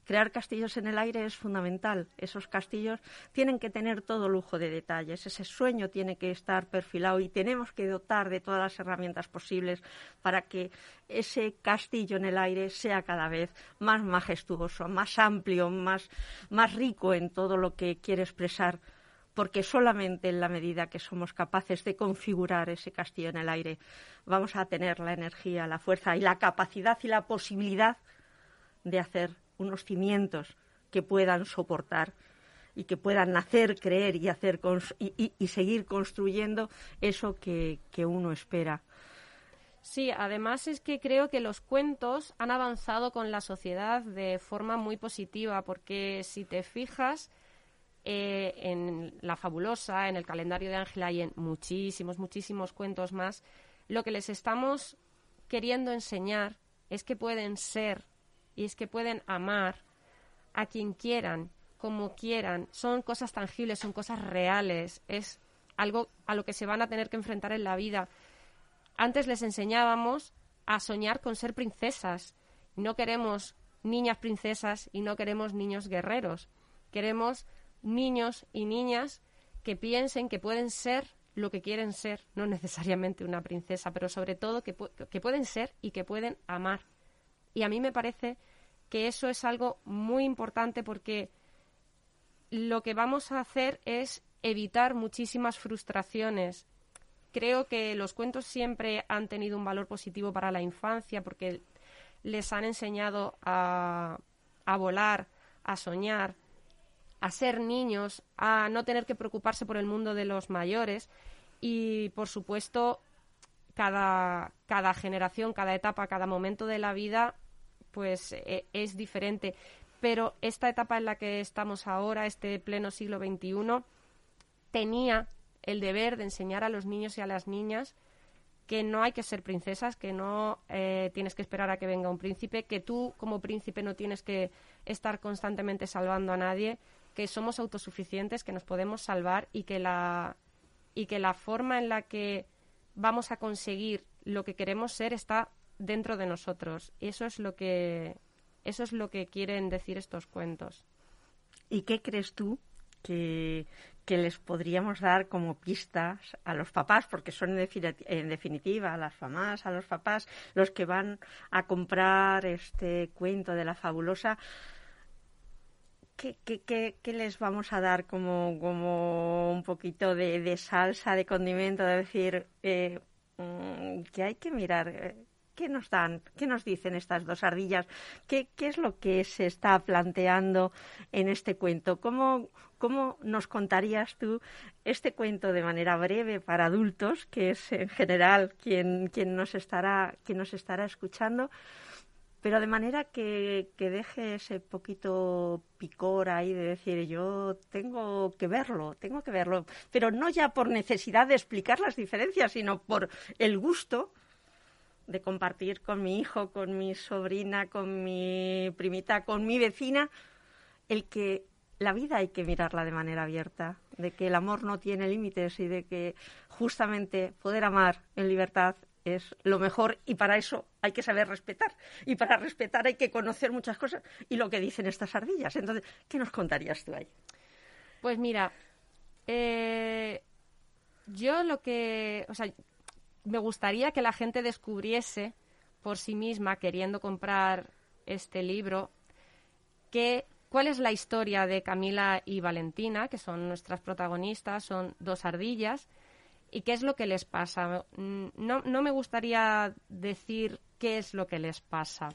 [0.05, 2.09] Crear castillos en el aire es fundamental.
[2.17, 2.99] Esos castillos
[3.31, 5.25] tienen que tener todo lujo de detalles.
[5.25, 9.81] Ese sueño tiene que estar perfilado y tenemos que dotar de todas las herramientas posibles
[10.21, 10.71] para que
[11.07, 16.09] ese castillo en el aire sea cada vez más majestuoso, más amplio, más,
[16.49, 18.79] más rico en todo lo que quiere expresar
[19.33, 23.79] porque solamente en la medida que somos capaces de configurar ese castillo en el aire
[24.25, 27.97] vamos a tener la energía, la fuerza y la capacidad y la posibilidad
[28.83, 30.55] de hacer unos cimientos
[30.91, 32.13] que puedan soportar
[32.75, 34.59] y que puedan nacer, creer y hacer
[34.99, 36.69] y, seguir construyendo
[37.01, 38.81] eso que, que uno espera.
[39.81, 44.77] Sí, además es que creo que los cuentos han avanzado con la sociedad de forma
[44.77, 47.29] muy positiva, porque si te fijas,
[48.05, 53.43] eh, en La Fabulosa, en el calendario de Ángela y en muchísimos, muchísimos cuentos más,
[53.87, 54.97] lo que les estamos
[55.47, 56.57] queriendo enseñar
[56.89, 58.05] es que pueden ser
[58.55, 59.83] y es que pueden amar
[60.53, 62.67] a quien quieran, como quieran.
[62.71, 65.39] Son cosas tangibles, son cosas reales, es
[65.75, 68.09] algo a lo que se van a tener que enfrentar en la vida.
[68.95, 70.33] Antes les enseñábamos
[70.65, 72.35] a soñar con ser princesas.
[72.75, 76.47] No queremos niñas princesas y no queremos niños guerreros.
[76.91, 77.45] Queremos
[77.83, 79.21] niños y niñas
[79.61, 84.35] que piensen que pueden ser lo que quieren ser, no necesariamente una princesa, pero sobre
[84.35, 84.75] todo que,
[85.09, 86.81] que pueden ser y que pueden amar.
[87.53, 88.37] Y a mí me parece
[88.89, 91.31] que eso es algo muy importante porque
[92.51, 96.67] lo que vamos a hacer es evitar muchísimas frustraciones.
[97.31, 101.63] Creo que los cuentos siempre han tenido un valor positivo para la infancia porque
[102.21, 104.19] les han enseñado a,
[104.65, 105.27] a volar,
[105.63, 106.35] a soñar,
[107.23, 111.09] a ser niños, a no tener que preocuparse por el mundo de los mayores
[111.61, 112.99] y, por supuesto,
[113.75, 117.35] cada, cada generación, cada etapa, cada momento de la vida,
[117.91, 119.55] pues e, es diferente.
[120.01, 123.85] Pero esta etapa en la que estamos ahora, este pleno siglo XXI,
[124.71, 125.29] tenía
[125.61, 127.95] el deber de enseñar a los niños y a las niñas
[128.67, 132.09] que no hay que ser princesas, que no eh, tienes que esperar a que venga
[132.09, 134.51] un príncipe, que tú como príncipe no tienes que
[134.83, 136.79] estar constantemente salvando a nadie,
[137.13, 140.37] que somos autosuficientes, que nos podemos salvar y que la
[140.95, 142.45] y que la forma en la que
[142.95, 145.49] vamos a conseguir lo que queremos ser está
[145.79, 146.91] dentro de nosotros.
[146.99, 148.17] Eso es lo que
[148.63, 150.85] eso es lo que quieren decir estos cuentos.
[151.69, 152.59] ¿Y qué crees tú
[153.01, 153.65] que,
[154.05, 159.21] que les podríamos dar como pistas a los papás, porque son en, definitiva a las
[159.21, 161.19] mamás, a los papás, los que van
[161.51, 164.37] a comprar este cuento de la fabulosa.
[166.15, 171.97] ¿Qué, qué, les vamos a dar como, como un poquito de, salsa, de condimento, de
[171.97, 172.99] decir eh,
[173.37, 174.87] mm, que hay que mirar?
[174.87, 175.15] Eh,
[175.55, 176.21] ¿Qué nos dan?
[176.35, 177.87] ¿Qué nos dicen estas dos ardillas?
[178.27, 180.71] ¿Qué, qué es lo que se está planteando
[181.11, 181.99] en este cuento?
[181.99, 182.49] ¿Cómo,
[182.79, 184.41] ¿Cómo nos contarías tú
[184.83, 190.15] este cuento de manera breve para adultos, que es en general quien, quien, nos, estará,
[190.25, 191.51] quien nos estará escuchando?
[192.43, 198.47] Pero de manera que, que, deje ese poquito picor ahí de decir yo tengo que
[198.47, 203.09] verlo, tengo que verlo, pero no ya por necesidad de explicar las diferencias, sino por
[203.39, 204.11] el gusto
[205.07, 210.09] de compartir con mi hijo, con mi sobrina, con mi primita, con mi vecina,
[210.89, 211.45] el que
[211.79, 215.61] la vida hay que mirarla de manera abierta, de que el amor no tiene límites
[215.61, 216.15] y de que
[216.49, 221.75] justamente poder amar en libertad es lo mejor y para eso hay que saber respetar.
[222.05, 225.55] Y para respetar hay que conocer muchas cosas y lo que dicen estas ardillas.
[225.55, 227.07] Entonces, ¿qué nos contarías tú ahí?
[228.01, 228.51] Pues mira,
[229.27, 230.21] eh,
[231.07, 232.51] yo lo que, o sea,
[233.23, 235.33] me gustaría que la gente descubriese
[235.81, 237.69] por sí misma, queriendo comprar
[238.05, 238.89] este libro,
[239.91, 245.25] que, cuál es la historia de Camila y Valentina, que son nuestras protagonistas, son dos
[245.25, 245.87] ardillas,
[246.53, 247.85] y qué es lo que les pasa.
[247.97, 252.09] Mm, no, no me gustaría decir qué es lo que les pasa.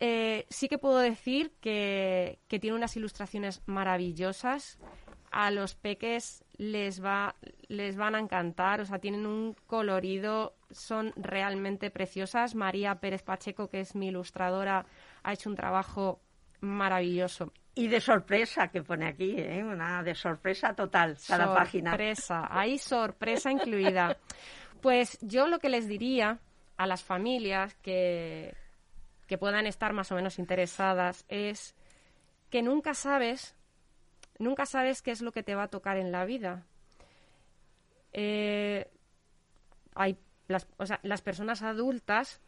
[0.00, 4.78] Eh, sí que puedo decir que, que tiene unas ilustraciones maravillosas.
[5.30, 7.34] A los peques les va
[7.68, 12.54] les van a encantar, o sea, tienen un colorido, son realmente preciosas.
[12.54, 14.84] María Pérez Pacheco, que es mi ilustradora,
[15.22, 16.20] ha hecho un trabajo
[16.60, 17.52] maravilloso.
[17.74, 19.64] Y de sorpresa que pone aquí, ¿eh?
[19.64, 21.92] una de sorpresa total cada página.
[21.92, 24.18] Sorpresa, hay sorpresa incluida.
[24.82, 26.38] Pues yo lo que les diría
[26.76, 28.54] a las familias que,
[29.26, 31.74] que puedan estar más o menos interesadas es
[32.50, 33.54] que nunca sabes
[34.38, 36.66] nunca sabes qué es lo que te va a tocar en la vida.
[38.12, 38.90] Eh,
[39.94, 42.40] hay las, o sea, las personas adultas,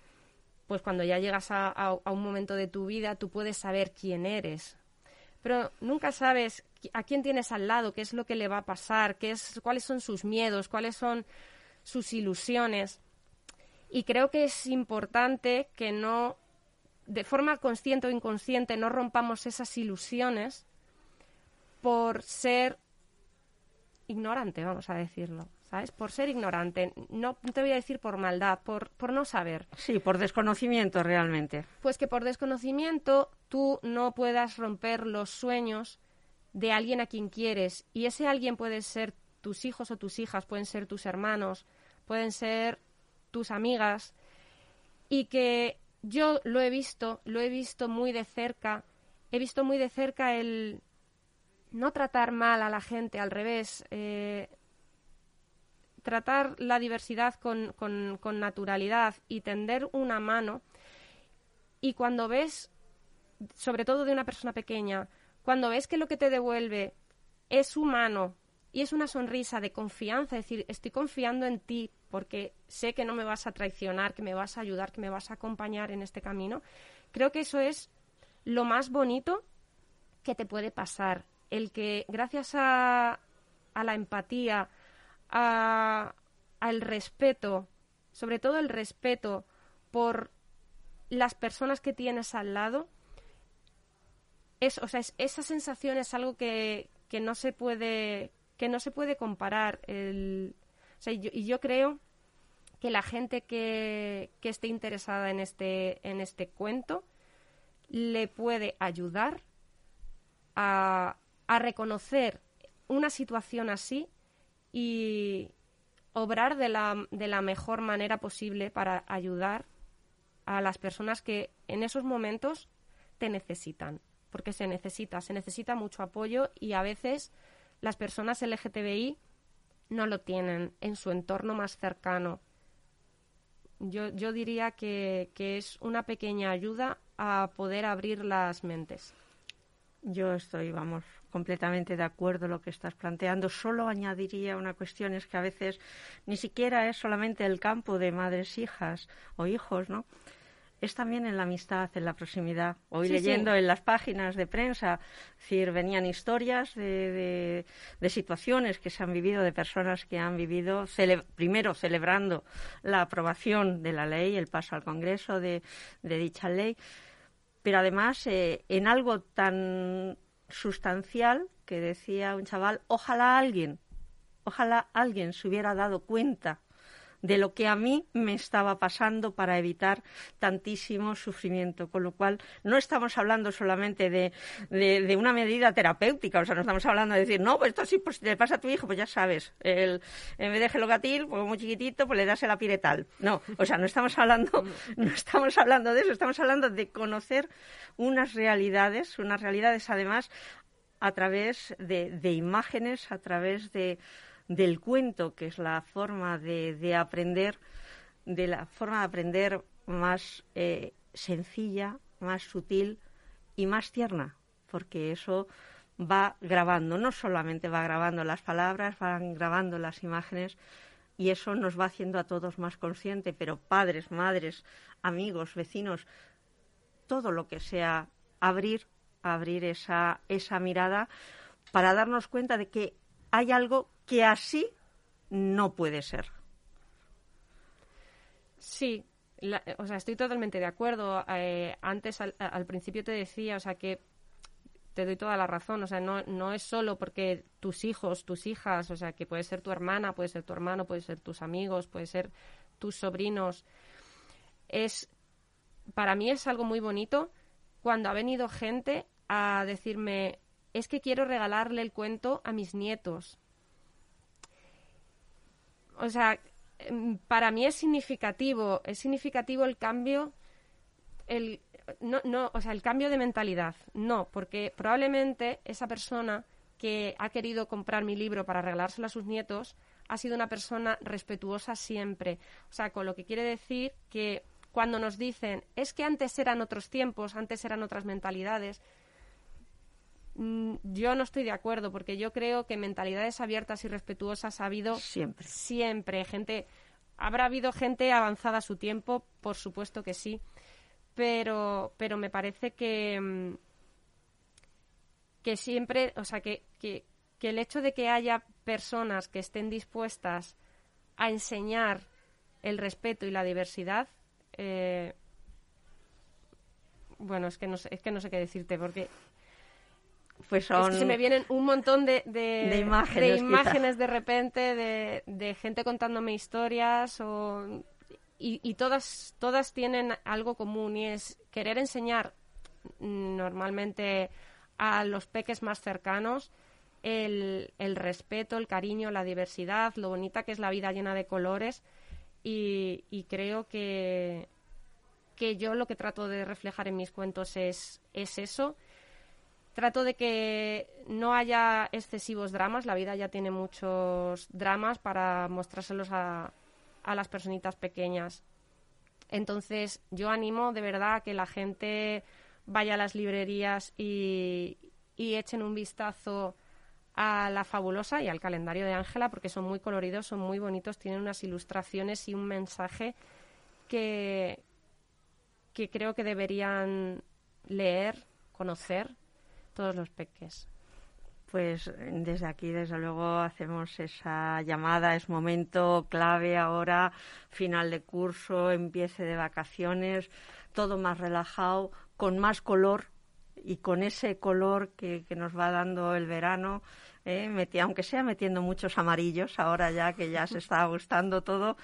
[0.66, 4.76] pues cuando ya llegas a, un momento de tu vida, tú puedes saber quién eres.
[5.44, 8.64] Pero nunca sabes a quién tienes al lado, qué es lo que le va a
[8.64, 11.26] pasar, qué es, cuáles son sus miedos, cuáles son
[11.82, 12.98] sus ilusiones.
[13.90, 16.38] Y creo que es importante que no,
[17.06, 20.64] de forma consciente o inconsciente, no rompamos esas ilusiones
[21.82, 22.78] por ser
[24.06, 25.46] ignorante, vamos a decirlo.
[25.74, 25.90] ¿Sabes?
[25.90, 26.92] Por ser ignorante.
[27.08, 29.66] No te voy a decir por maldad, por, por no saber.
[29.76, 31.66] Sí, por desconocimiento realmente.
[31.80, 35.98] Pues que por desconocimiento tú no puedas romper los sueños
[36.52, 37.86] de alguien a quien quieres.
[37.92, 41.66] Y ese alguien puede ser tus hijos o tus hijas, pueden ser tus hermanos,
[42.04, 42.78] pueden ser
[43.32, 44.14] tus amigas.
[45.08, 48.84] Y que yo lo he visto, lo he visto muy de cerca.
[49.32, 50.80] He visto muy de cerca el,
[51.72, 54.48] no tratar mal a la gente, al revés, eh,
[56.04, 60.62] tratar la diversidad con, con, naturalidad y tender una mano.
[61.80, 62.70] Y cuando ves,
[63.54, 65.08] sobre todo de una persona pequeña,
[65.42, 66.94] cuando ves que lo que te devuelve
[67.48, 68.36] es humano
[68.70, 73.04] y es una sonrisa de confianza, es decir, estoy confiando en ti porque sé que
[73.04, 75.90] no me vas a traicionar, que me vas a ayudar, que me vas a acompañar
[75.90, 76.62] en este camino,
[77.12, 77.90] creo que eso es
[78.44, 79.42] lo más bonito
[80.22, 83.20] que te puede pasar el que gracias a,
[83.74, 84.68] a la empatía,
[85.34, 86.14] a,
[86.60, 87.68] al respeto,
[88.12, 89.44] sobre todo el respeto
[89.90, 90.30] por
[91.10, 92.88] las personas que tienes al lado,
[94.60, 98.92] es, o sea, esa sensación es algo que, que, no se puede que no se
[98.92, 99.80] puede comparar.
[99.86, 100.54] El,
[101.06, 101.98] y yo creo
[102.80, 107.04] que la gente que, que esté interesada en este, en este cuento
[107.88, 109.42] le puede ayudar
[110.54, 111.16] a,
[111.46, 112.40] a reconocer
[112.86, 114.08] una situación así
[114.76, 115.52] y
[116.14, 119.66] obrar de la, de la mejor manera posible para ayudar
[120.46, 122.68] a las personas que en esos momentos
[123.18, 124.00] te necesitan,
[124.30, 127.30] porque se necesita, se necesita mucho apoyo y a veces
[127.82, 129.16] las personas LGTBI
[129.90, 132.40] no lo tienen en su entorno más cercano.
[133.78, 139.14] Yo, yo diría que, que es una pequeña ayuda a poder abrir las mentes.
[140.04, 143.48] Yo estoy, vamos, completamente de acuerdo lo que estás planteando.
[143.48, 145.80] Solo añadiría una cuestión, es que a veces
[146.26, 150.04] ni siquiera es solamente el campo de madres, hijas o hijos, ¿no?
[150.84, 152.76] es también en la amistad, en la proximidad.
[152.90, 155.00] Hoy leyendo en las páginas de prensa,
[155.38, 157.64] decir, venían historias de,
[158.08, 160.84] situaciones que se han vivido, de personas que han vivido,
[161.34, 162.44] primero celebrando
[162.82, 165.62] la aprobación de la ley, el paso al Congreso de,
[166.02, 166.76] dicha ley,
[167.64, 170.18] pero además eh, en algo tan
[170.50, 173.80] sustancial que decía un chaval, ojalá alguien,
[174.44, 176.60] ojalá alguien se hubiera dado cuenta
[177.24, 180.02] de lo que a mí me estaba pasando para evitar
[180.38, 181.88] tantísimo sufrimiento.
[181.88, 184.32] Con lo cual, no estamos hablando solamente de,
[184.68, 187.96] de, una medida terapéutica, o sea, no estamos hablando de decir, no, pues esto sí,
[187.96, 190.02] pues si le pasa a tu hijo, pues ya sabes, el,
[190.36, 193.06] en vez de gelogatil, pues muy chiquitito, pues le das el apiretal.
[193.20, 194.62] No, o sea, no estamos hablando,
[194.98, 197.48] no estamos hablando de eso, estamos hablando de conocer
[197.96, 200.30] unas realidades, unas realidades además
[201.00, 203.98] a través de, de imágenes, a través de
[204.48, 207.58] del cuento, que es la forma de, aprender,
[208.24, 212.98] de la forma de aprender más eh, sencilla, más sutil
[213.56, 214.36] y más tierna,
[214.70, 215.46] porque eso
[216.00, 220.56] va grabando, no solamente va grabando las palabras, van grabando las imágenes
[221.16, 224.64] y eso nos va haciendo a todos más conscientes, pero padres, madres,
[225.02, 226.06] amigos, vecinos,
[227.06, 228.08] todo lo que sea
[228.40, 228.86] abrir,
[229.22, 231.08] abrir esa, esa mirada
[231.70, 232.94] para darnos cuenta de que
[233.30, 234.68] hay algo que así
[235.30, 236.30] no puede ser.
[238.58, 239.04] Sí,
[239.78, 241.24] o sea, estoy totalmente de acuerdo.
[241.28, 244.00] Eh, antes, al, principio te decía, o sea, que
[244.94, 245.82] te doy toda la razón.
[245.82, 249.42] O sea, no, no es solo porque tus hijos, tus hijas, o sea, que puede
[249.42, 252.30] ser tu hermana, puede ser tu hermano, puede ser tus amigos, puede ser
[252.78, 253.64] tus sobrinos.
[254.68, 255.08] Es,
[255.94, 257.30] para mí es algo muy bonito
[257.82, 260.38] cuando ha venido gente a decirme,
[260.72, 263.38] es que quiero regalarle el cuento a mis nietos
[265.98, 266.38] o sea,
[266.78, 270.32] em, para mí es significativo, es significativo el cambio,
[271.26, 271.60] el,
[272.00, 273.76] no, no, o sea, el cambio de mentalidad.
[273.92, 276.44] No, porque probablemente esa persona
[276.78, 279.76] que ha querido comprar mi libro para regalárselo a sus nietos
[280.08, 282.38] ha sido una persona respetuosa siempre.
[282.68, 286.60] O sea, con lo que quiere decir que cuando nos dicen es que antes eran
[286.60, 288.82] otros tiempos, antes eran otras mentalidades,
[290.36, 294.96] yo no estoy de acuerdo porque yo creo que mentalidades abiertas y respetuosas ha habido
[294.96, 295.46] siempre.
[295.46, 296.24] Siempre.
[296.24, 296.66] Gente,
[297.16, 300.40] habrá habido gente avanzada a su tiempo, por supuesto que sí.
[301.14, 303.54] Pero, pero me parece que, mm,
[305.42, 307.04] que siempre, o sea, que, que,
[307.40, 310.56] el hecho de que haya personas que estén dispuestas
[311.18, 312.00] a enseñar
[312.62, 314.08] el respeto y la diversidad,
[314.56, 315.12] eh,
[317.18, 319.10] bueno, es que no es que no sé qué decirte porque
[320.48, 320.82] pues son...
[320.82, 325.22] Es que se me vienen un montón de, de, imágenes, de, imágenes de repente, de,
[325.26, 327.84] de, gente contándome historias o...
[328.38, 332.34] Y, y, todas, todas tienen algo común y es querer enseñar
[332.98, 334.28] normalmente
[334.76, 336.50] a los peques más cercanos
[337.04, 341.26] el, el respeto, el cariño, la diversidad, lo bonita que es la vida llena de
[341.26, 341.82] colores.
[342.42, 344.48] Y, y creo que,
[345.36, 348.76] que yo lo que trato de reflejar en mis cuentos es, es eso
[349.74, 352.86] Trato de que no haya excesivos dramas.
[352.86, 356.52] La vida ya tiene muchos dramas para mostrárselos a,
[357.04, 358.44] las personitas pequeñas.
[359.28, 362.22] Entonces, yo animo de verdad a que la gente
[362.66, 364.78] vaya a las librerías y,
[365.16, 366.54] y echen un vistazo
[367.16, 370.98] a la fabulosa y al calendario de Ángela porque son muy coloridos, son muy bonitos,
[370.98, 373.14] tienen unas ilustraciones y un mensaje
[373.88, 374.62] que,
[375.72, 377.22] que creo que deberían
[377.66, 379.10] leer, conocer
[379.74, 380.68] todos los peques.
[381.50, 385.14] Pues desde aquí, desde luego, hacemos esa llamada.
[385.14, 387.12] Es momento clave ahora,
[387.50, 390.30] final de curso, empiece de vacaciones,
[390.72, 393.06] todo más relajado, con más color
[393.56, 396.82] y con ese color que, que nos va dando el verano,
[397.24, 401.76] eh, aunque sea metiendo muchos amarillos, ahora ya que ya se está gustando todo,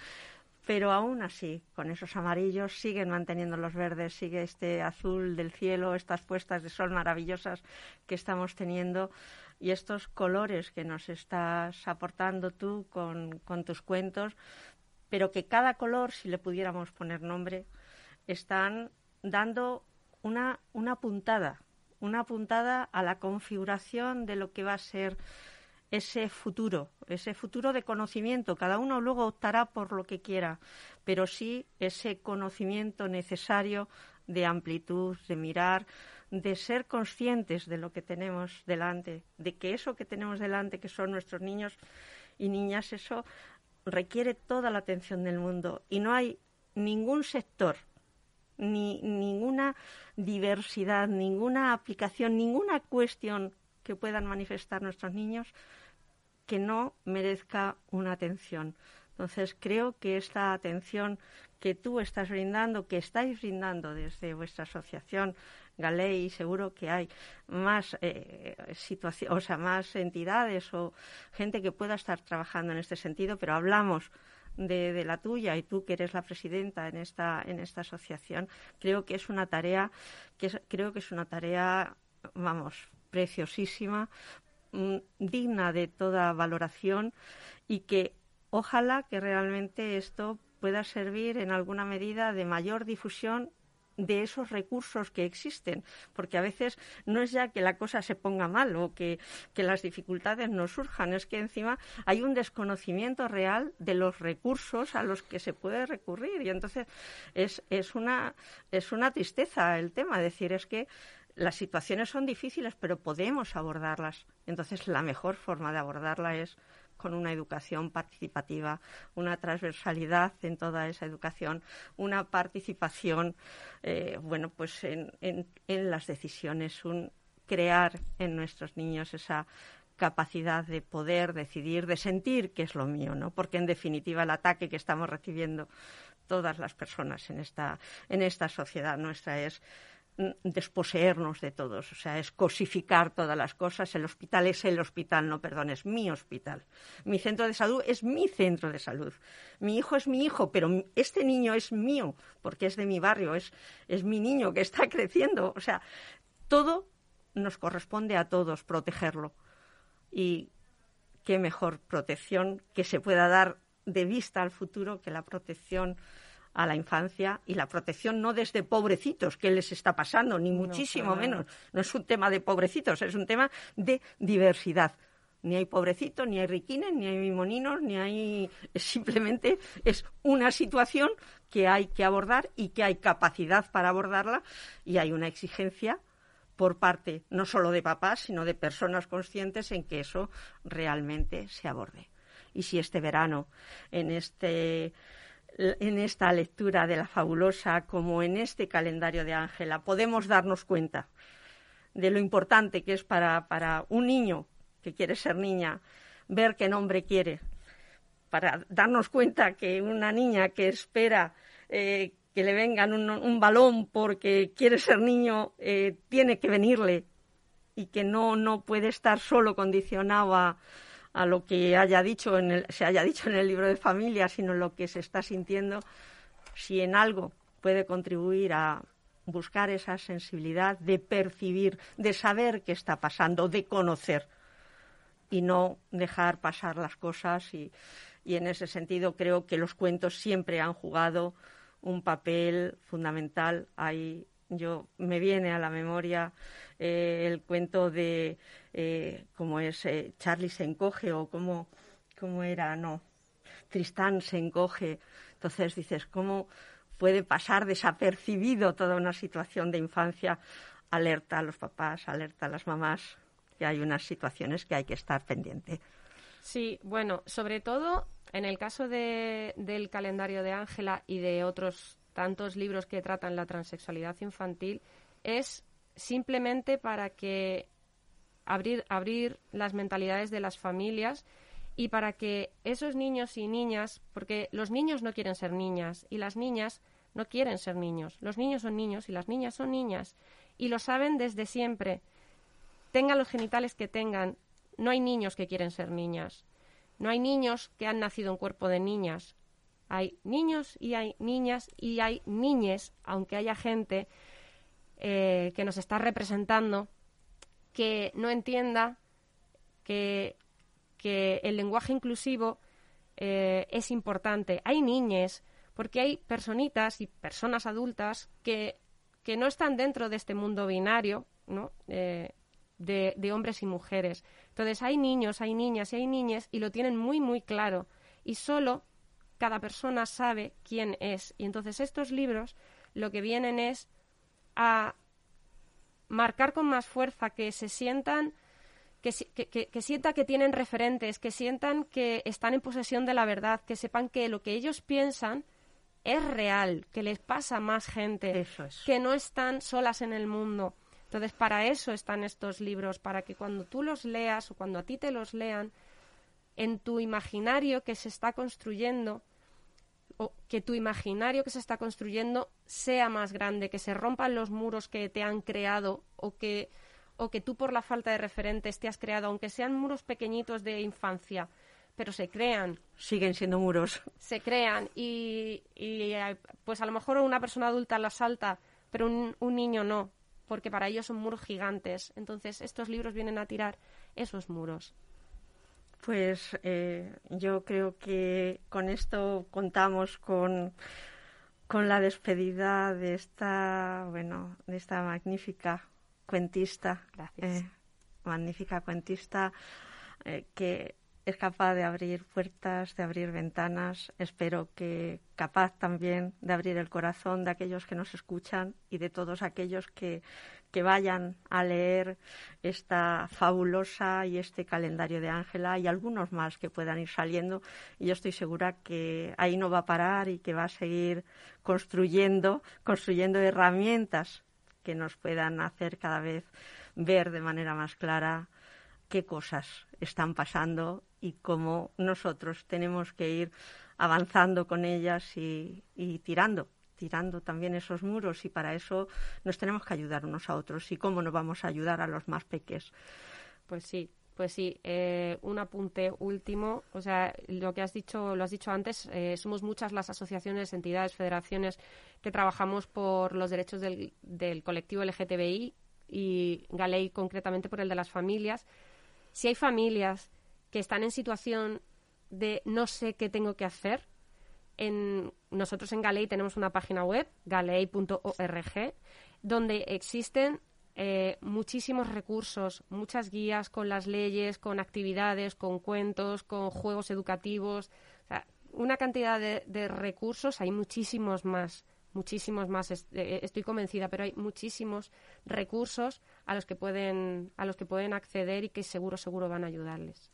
[0.71, 5.97] pero aún así, con esos amarillos siguen manteniendo los verdes, sigue este azul del cielo,
[5.97, 7.65] estas puestas de sol maravillosas
[8.07, 9.11] que estamos teniendo
[9.59, 14.37] y estos colores que nos estás aportando tú con, tus cuentos,
[15.09, 17.67] pero que cada color, si le pudiéramos poner nombre,
[18.29, 18.93] están
[19.25, 19.85] dando
[20.23, 20.61] una,
[21.01, 21.63] puntada,
[21.99, 25.17] una puntada a la configuración de lo que va a ser
[25.91, 28.57] ese futuro, ese futuro de conocimiento.
[28.57, 30.61] Cada uno luego optará por lo que quiera,
[31.05, 33.89] pero sí ese conocimiento necesario
[34.27, 35.87] de amplitud, de mirar,
[36.31, 40.89] de ser conscientes de lo que tenemos delante, de que eso que tenemos delante, que
[40.89, 41.77] son nuestros niños
[42.39, 43.25] y niñas, eso
[43.85, 46.39] requiere toda la atención del mundo y no hay
[46.75, 47.77] ningún sector
[48.57, 49.75] ni ninguna
[50.17, 55.53] diversidad, ninguna aplicación, ninguna cuestión que puedan manifestar nuestros niños
[56.47, 58.75] que no merezca una atención.
[59.13, 61.19] Entonces, creo que esta atención
[61.61, 65.37] que tú estás brindando, que estáis brindando desde vuestra asociación
[65.77, 67.09] Galei, seguro que hay
[67.47, 68.57] más eh,
[69.29, 70.93] o sea, más entidades o
[71.33, 74.11] gente que pueda estar trabajando en este sentido, pero hablamos
[74.57, 79.05] de, la tuya y tú que eres la presidenta en esta en esta asociación, creo
[79.05, 79.91] que es una tarea
[80.39, 81.95] que creo que es una tarea,
[82.35, 84.09] vamos, preciosísima,
[84.73, 87.13] mm, digna de toda valoración
[87.69, 88.15] y que
[88.51, 93.51] ojalá que realmente esto pueda servir en alguna medida de mayor difusión
[94.07, 98.15] de esos recursos que existen, porque a veces no es ya que la cosa se
[98.15, 99.19] ponga mal o que,
[99.57, 105.03] las dificultades no surjan, es que encima hay un desconocimiento real de los recursos a
[105.03, 106.87] los que se puede recurrir y entonces
[107.35, 108.35] es, es, una,
[108.73, 110.89] es una tristeza el tema, decir, es que
[111.35, 114.27] las situaciones son difíciles, pero podemos abordarlas.
[114.47, 116.57] Entonces, la mejor forma de abordarla es
[117.01, 118.81] con una educación participativa,
[119.15, 121.63] una transversalidad en toda esa educación,
[121.97, 123.35] una participación,
[123.83, 125.11] eh, bueno, pues en,
[125.67, 127.11] las decisiones, un
[127.47, 129.47] crear en nuestros niños esa
[129.97, 133.31] capacidad de poder decidir, de sentir que es lo mío, ¿no?
[133.31, 135.69] Porque en definitiva el ataque que estamos recibiendo
[136.27, 137.79] todas las personas en esta,
[138.09, 139.61] en esta sociedad nuestra es
[140.45, 143.95] desposeernos de todos, o sea, es cosificar todas las cosas.
[143.95, 146.65] El hospital es el hospital, no, perdón, es mi hospital.
[147.05, 149.13] Mi centro de salud es mi centro de salud.
[149.61, 153.35] Mi hijo es mi hijo, pero este niño es mío, porque es de mi barrio,
[153.35, 153.53] es,
[153.89, 155.55] es mi niño que está creciendo.
[155.57, 155.81] O sea,
[156.49, 156.89] todo
[157.35, 159.33] nos corresponde a todos protegerlo.
[160.11, 160.51] Y
[161.25, 165.97] qué mejor protección que se pueda dar de vista al futuro que la protección
[166.55, 171.15] a la infancia y la protección no desde pobrecitos, que les está pasando, ni muchísimo
[171.17, 171.47] menos.
[171.73, 174.97] No es un tema de pobrecitos, es un tema de diversidad.
[175.43, 178.51] Ni hay pobrecitos, ni hay riquines, ni hay mimoninos, ni hay.
[178.75, 181.11] Simplemente es una situación
[181.49, 184.43] que hay que abordar y que hay capacidad para abordarla
[184.85, 185.99] y hay una exigencia
[186.57, 190.29] por parte no solo de papás, sino de personas conscientes en que eso
[190.63, 192.11] realmente se aborde.
[192.53, 193.49] Y si este verano,
[193.91, 194.93] en este
[195.61, 201.09] en esta lectura de la fabulosa como en este calendario de Ángela podemos darnos cuenta
[201.93, 204.47] de lo importante que es para, para un niño
[204.83, 205.81] que quiere ser niña
[206.29, 207.41] ver qué nombre quiere,
[208.31, 211.35] para darnos cuenta que una niña que espera
[211.69, 217.05] eh, que le vengan un, balón porque quiere ser niño eh, tiene que venirle
[217.75, 220.59] y que no, no puede estar solo condicionado a,
[221.13, 224.29] a lo que haya dicho en el, se haya dicho en el libro de familia,
[224.29, 225.81] sino lo que se está sintiendo,
[226.55, 228.83] si en algo puede contribuir a
[229.27, 234.29] buscar esa sensibilidad de percibir, de saber qué está pasando, de conocer
[235.31, 237.73] y no dejar pasar las cosas y,
[238.25, 241.35] en ese sentido creo que los cuentos siempre han jugado
[241.81, 243.67] un papel fundamental.
[243.77, 246.33] Hay yo me viene a la memoria
[246.79, 248.37] eh, el cuento de
[248.73, 251.69] eh, cómo es eh, Charlie se encoge o cómo,
[252.19, 253.01] cómo era, no,
[253.69, 254.99] Tristán se encoge.
[255.35, 256.49] Entonces dices, ¿cómo
[256.99, 260.39] puede pasar desapercibido toda una situación de infancia?
[260.91, 263.17] Alerta a los papás, alerta a las mamás,
[263.59, 265.81] que hay unas situaciones que hay que estar pendiente.
[266.43, 272.00] Sí, bueno, sobre todo en el caso de, del calendario de Ángela y de otros
[272.13, 274.81] tantos libros que tratan la transexualidad infantil,
[275.25, 275.65] es
[275.97, 277.69] simplemente para que
[278.45, 281.25] abrir, abrir las mentalidades de las familias
[281.77, 286.19] y para que esos niños y niñas, porque los niños no quieren ser niñas y
[286.19, 286.81] las niñas
[287.15, 290.15] no quieren ser niños, los niños son niños y las niñas son niñas
[290.59, 292.03] y lo saben desde siempre.
[292.93, 294.37] Tengan los genitales que tengan,
[294.77, 296.45] no hay niños que quieren ser niñas.
[297.01, 299.35] No hay niños que han nacido en cuerpo de niñas.
[299.91, 304.07] Hay niños y hay niñas y hay niñes, aunque haya gente
[304.97, 306.89] eh, que nos está representando
[307.73, 308.99] que no entienda
[309.83, 310.37] que,
[311.03, 312.61] el lenguaje inclusivo
[313.17, 314.61] eh, es importante.
[314.65, 315.43] Hay niñes,
[315.75, 318.79] porque hay personitas y personas adultas que,
[319.25, 321.73] que no están dentro de este mundo binario, ¿no?
[321.89, 322.31] Eh,
[322.79, 324.25] de, de, hombres y mujeres.
[324.51, 327.87] Entonces hay niños, hay niñas y hay niñas y lo tienen muy, muy claro.
[328.23, 328.85] Y solo
[329.41, 331.35] cada persona sabe quién es.
[331.39, 332.55] Y entonces estos libros
[332.93, 333.89] lo que vienen es
[334.55, 334.95] a
[336.09, 338.35] marcar con más fuerza, que se sientan,
[339.01, 339.13] que,
[339.71, 343.77] que, sientan que tienen referentes, que sientan que están en posesión de la verdad, que
[343.77, 345.45] sepan que lo que ellos piensan
[346.05, 348.47] es real, que les pasa a más gente,
[348.85, 350.75] que no están solas en el mundo.
[351.05, 354.83] Entonces, para eso están estos libros, para que cuando tú los leas o cuando a
[354.83, 355.73] ti te los lean,
[356.57, 359.23] en tu imaginario que se está construyendo,
[360.21, 364.51] o que tu imaginario que se está construyendo sea más grande, que se rompan los
[364.51, 366.69] muros que te han creado o que,
[367.17, 370.63] o que tú por la falta de referentes te has creado, aunque sean muros pequeñitos
[370.63, 371.49] de infancia,
[371.97, 372.79] pero se crean.
[372.99, 374.03] Siguen siendo muros.
[374.19, 378.59] Se crean y, eh, pues a lo mejor una persona adulta la salta,
[378.91, 380.11] pero un, un niño no,
[380.47, 382.13] porque para ellos son muros gigantes.
[382.15, 383.79] Entonces estos libros vienen a tirar
[384.17, 384.95] esos muros.
[386.01, 390.73] Pues eh, yo creo que con esto contamos con,
[391.67, 395.89] con la despedida de esta, bueno, de esta magnífica
[396.27, 397.03] cuentista.
[397.15, 397.63] Gracias.
[397.63, 397.71] Eh,
[398.25, 399.53] magnífica cuentista
[400.25, 400.95] eh, que
[401.27, 404.13] es capaz de abrir puertas, de abrir ventanas.
[404.19, 409.11] Espero que capaz también de abrir el corazón de aquellos que nos escuchan y de
[409.11, 410.23] todos aquellos que,
[410.71, 412.17] que vayan a leer
[412.63, 417.63] esta fabulosa y este calendario de Ángela y algunos más que puedan ir saliendo.
[417.99, 421.25] Y yo estoy segura que ahí no va a parar y que va a seguir
[421.63, 424.43] construyendo, construyendo herramientas
[424.83, 426.45] que nos puedan hacer cada vez
[426.95, 428.49] ver de manera más clara
[429.09, 433.53] qué cosas están pasando y cómo nosotros tenemos que ir
[433.99, 435.83] avanzando con ellas y,
[436.25, 436.69] tirando
[437.01, 439.09] tirando también esos muros y para eso
[439.43, 442.29] nos tenemos que ayudar unos a otros y cómo nos vamos a ayudar a los
[442.29, 442.93] más pequeños.
[443.67, 446.83] Pues sí, pues sí, eh, un apunte último.
[446.93, 450.75] O sea, lo que has dicho, lo has dicho antes, eh, somos muchas las asociaciones,
[450.75, 451.79] entidades, federaciones
[452.21, 455.75] que trabajamos por los derechos del, del colectivo LGTBI
[456.07, 458.67] y Galei concretamente por el de las familias.
[459.33, 460.31] Si hay familias
[460.71, 461.81] que están en situación
[462.29, 464.10] de no sé qué tengo que hacer,
[464.81, 468.95] en, nosotros en Galei tenemos una página web, galei.org,
[469.43, 470.61] donde existen
[470.97, 477.91] eh, muchísimos recursos, muchas guías con las leyes, con actividades, con cuentos, con juegos educativos.
[478.73, 485.13] una cantidad de, recursos, hay muchísimos más, muchísimos más, eh, estoy convencida, pero hay muchísimos
[485.45, 489.65] recursos a los que pueden, a los que pueden acceder y que seguro, seguro van
[489.65, 490.30] a ayudarles.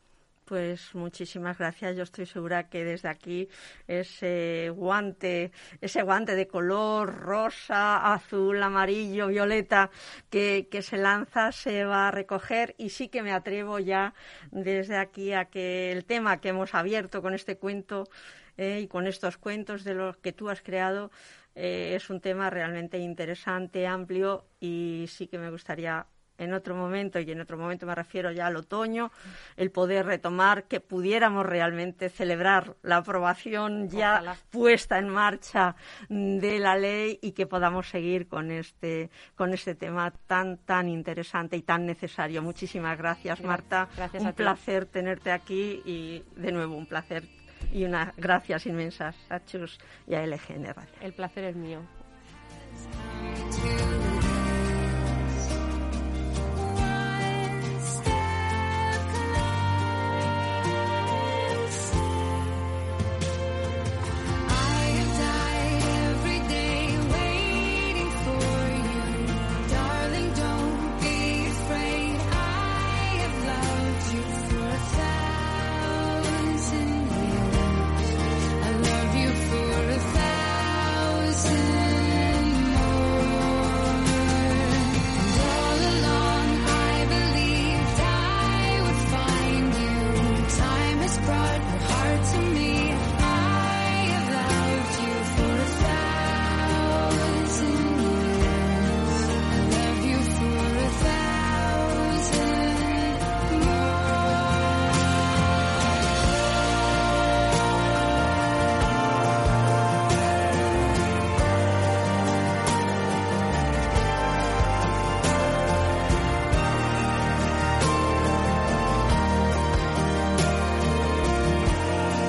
[0.46, 1.96] Pues muchísimas gracias.
[1.96, 3.48] Yo estoy segura que desde aquí
[3.88, 9.90] ese guante, ese guante de color rosa, azul, amarillo, violeta
[10.30, 14.14] que, se lanza se va a recoger y sí que me atrevo ya
[14.52, 18.04] desde aquí a que el tema que hemos abierto con este cuento
[18.56, 21.10] eh, y con estos cuentos de los que tú has creado
[21.56, 26.06] eh, es un tema realmente interesante, amplio y sí que me gustaría
[26.38, 29.10] en otro momento, y en otro momento me refiero ya al otoño,
[29.56, 35.76] el poder retomar, que pudiéramos realmente celebrar la aprobación ya puesta en marcha
[36.08, 41.56] de la ley y que podamos seguir con este, con este tema tan, tan interesante
[41.56, 42.42] y tan necesario.
[42.42, 43.88] Muchísimas gracias, Marta.
[43.96, 47.24] Gracias un placer tenerte aquí y de nuevo un placer
[47.72, 50.66] y unas gracias inmensas a Chus y a LGN
[51.00, 51.80] El placer es mío.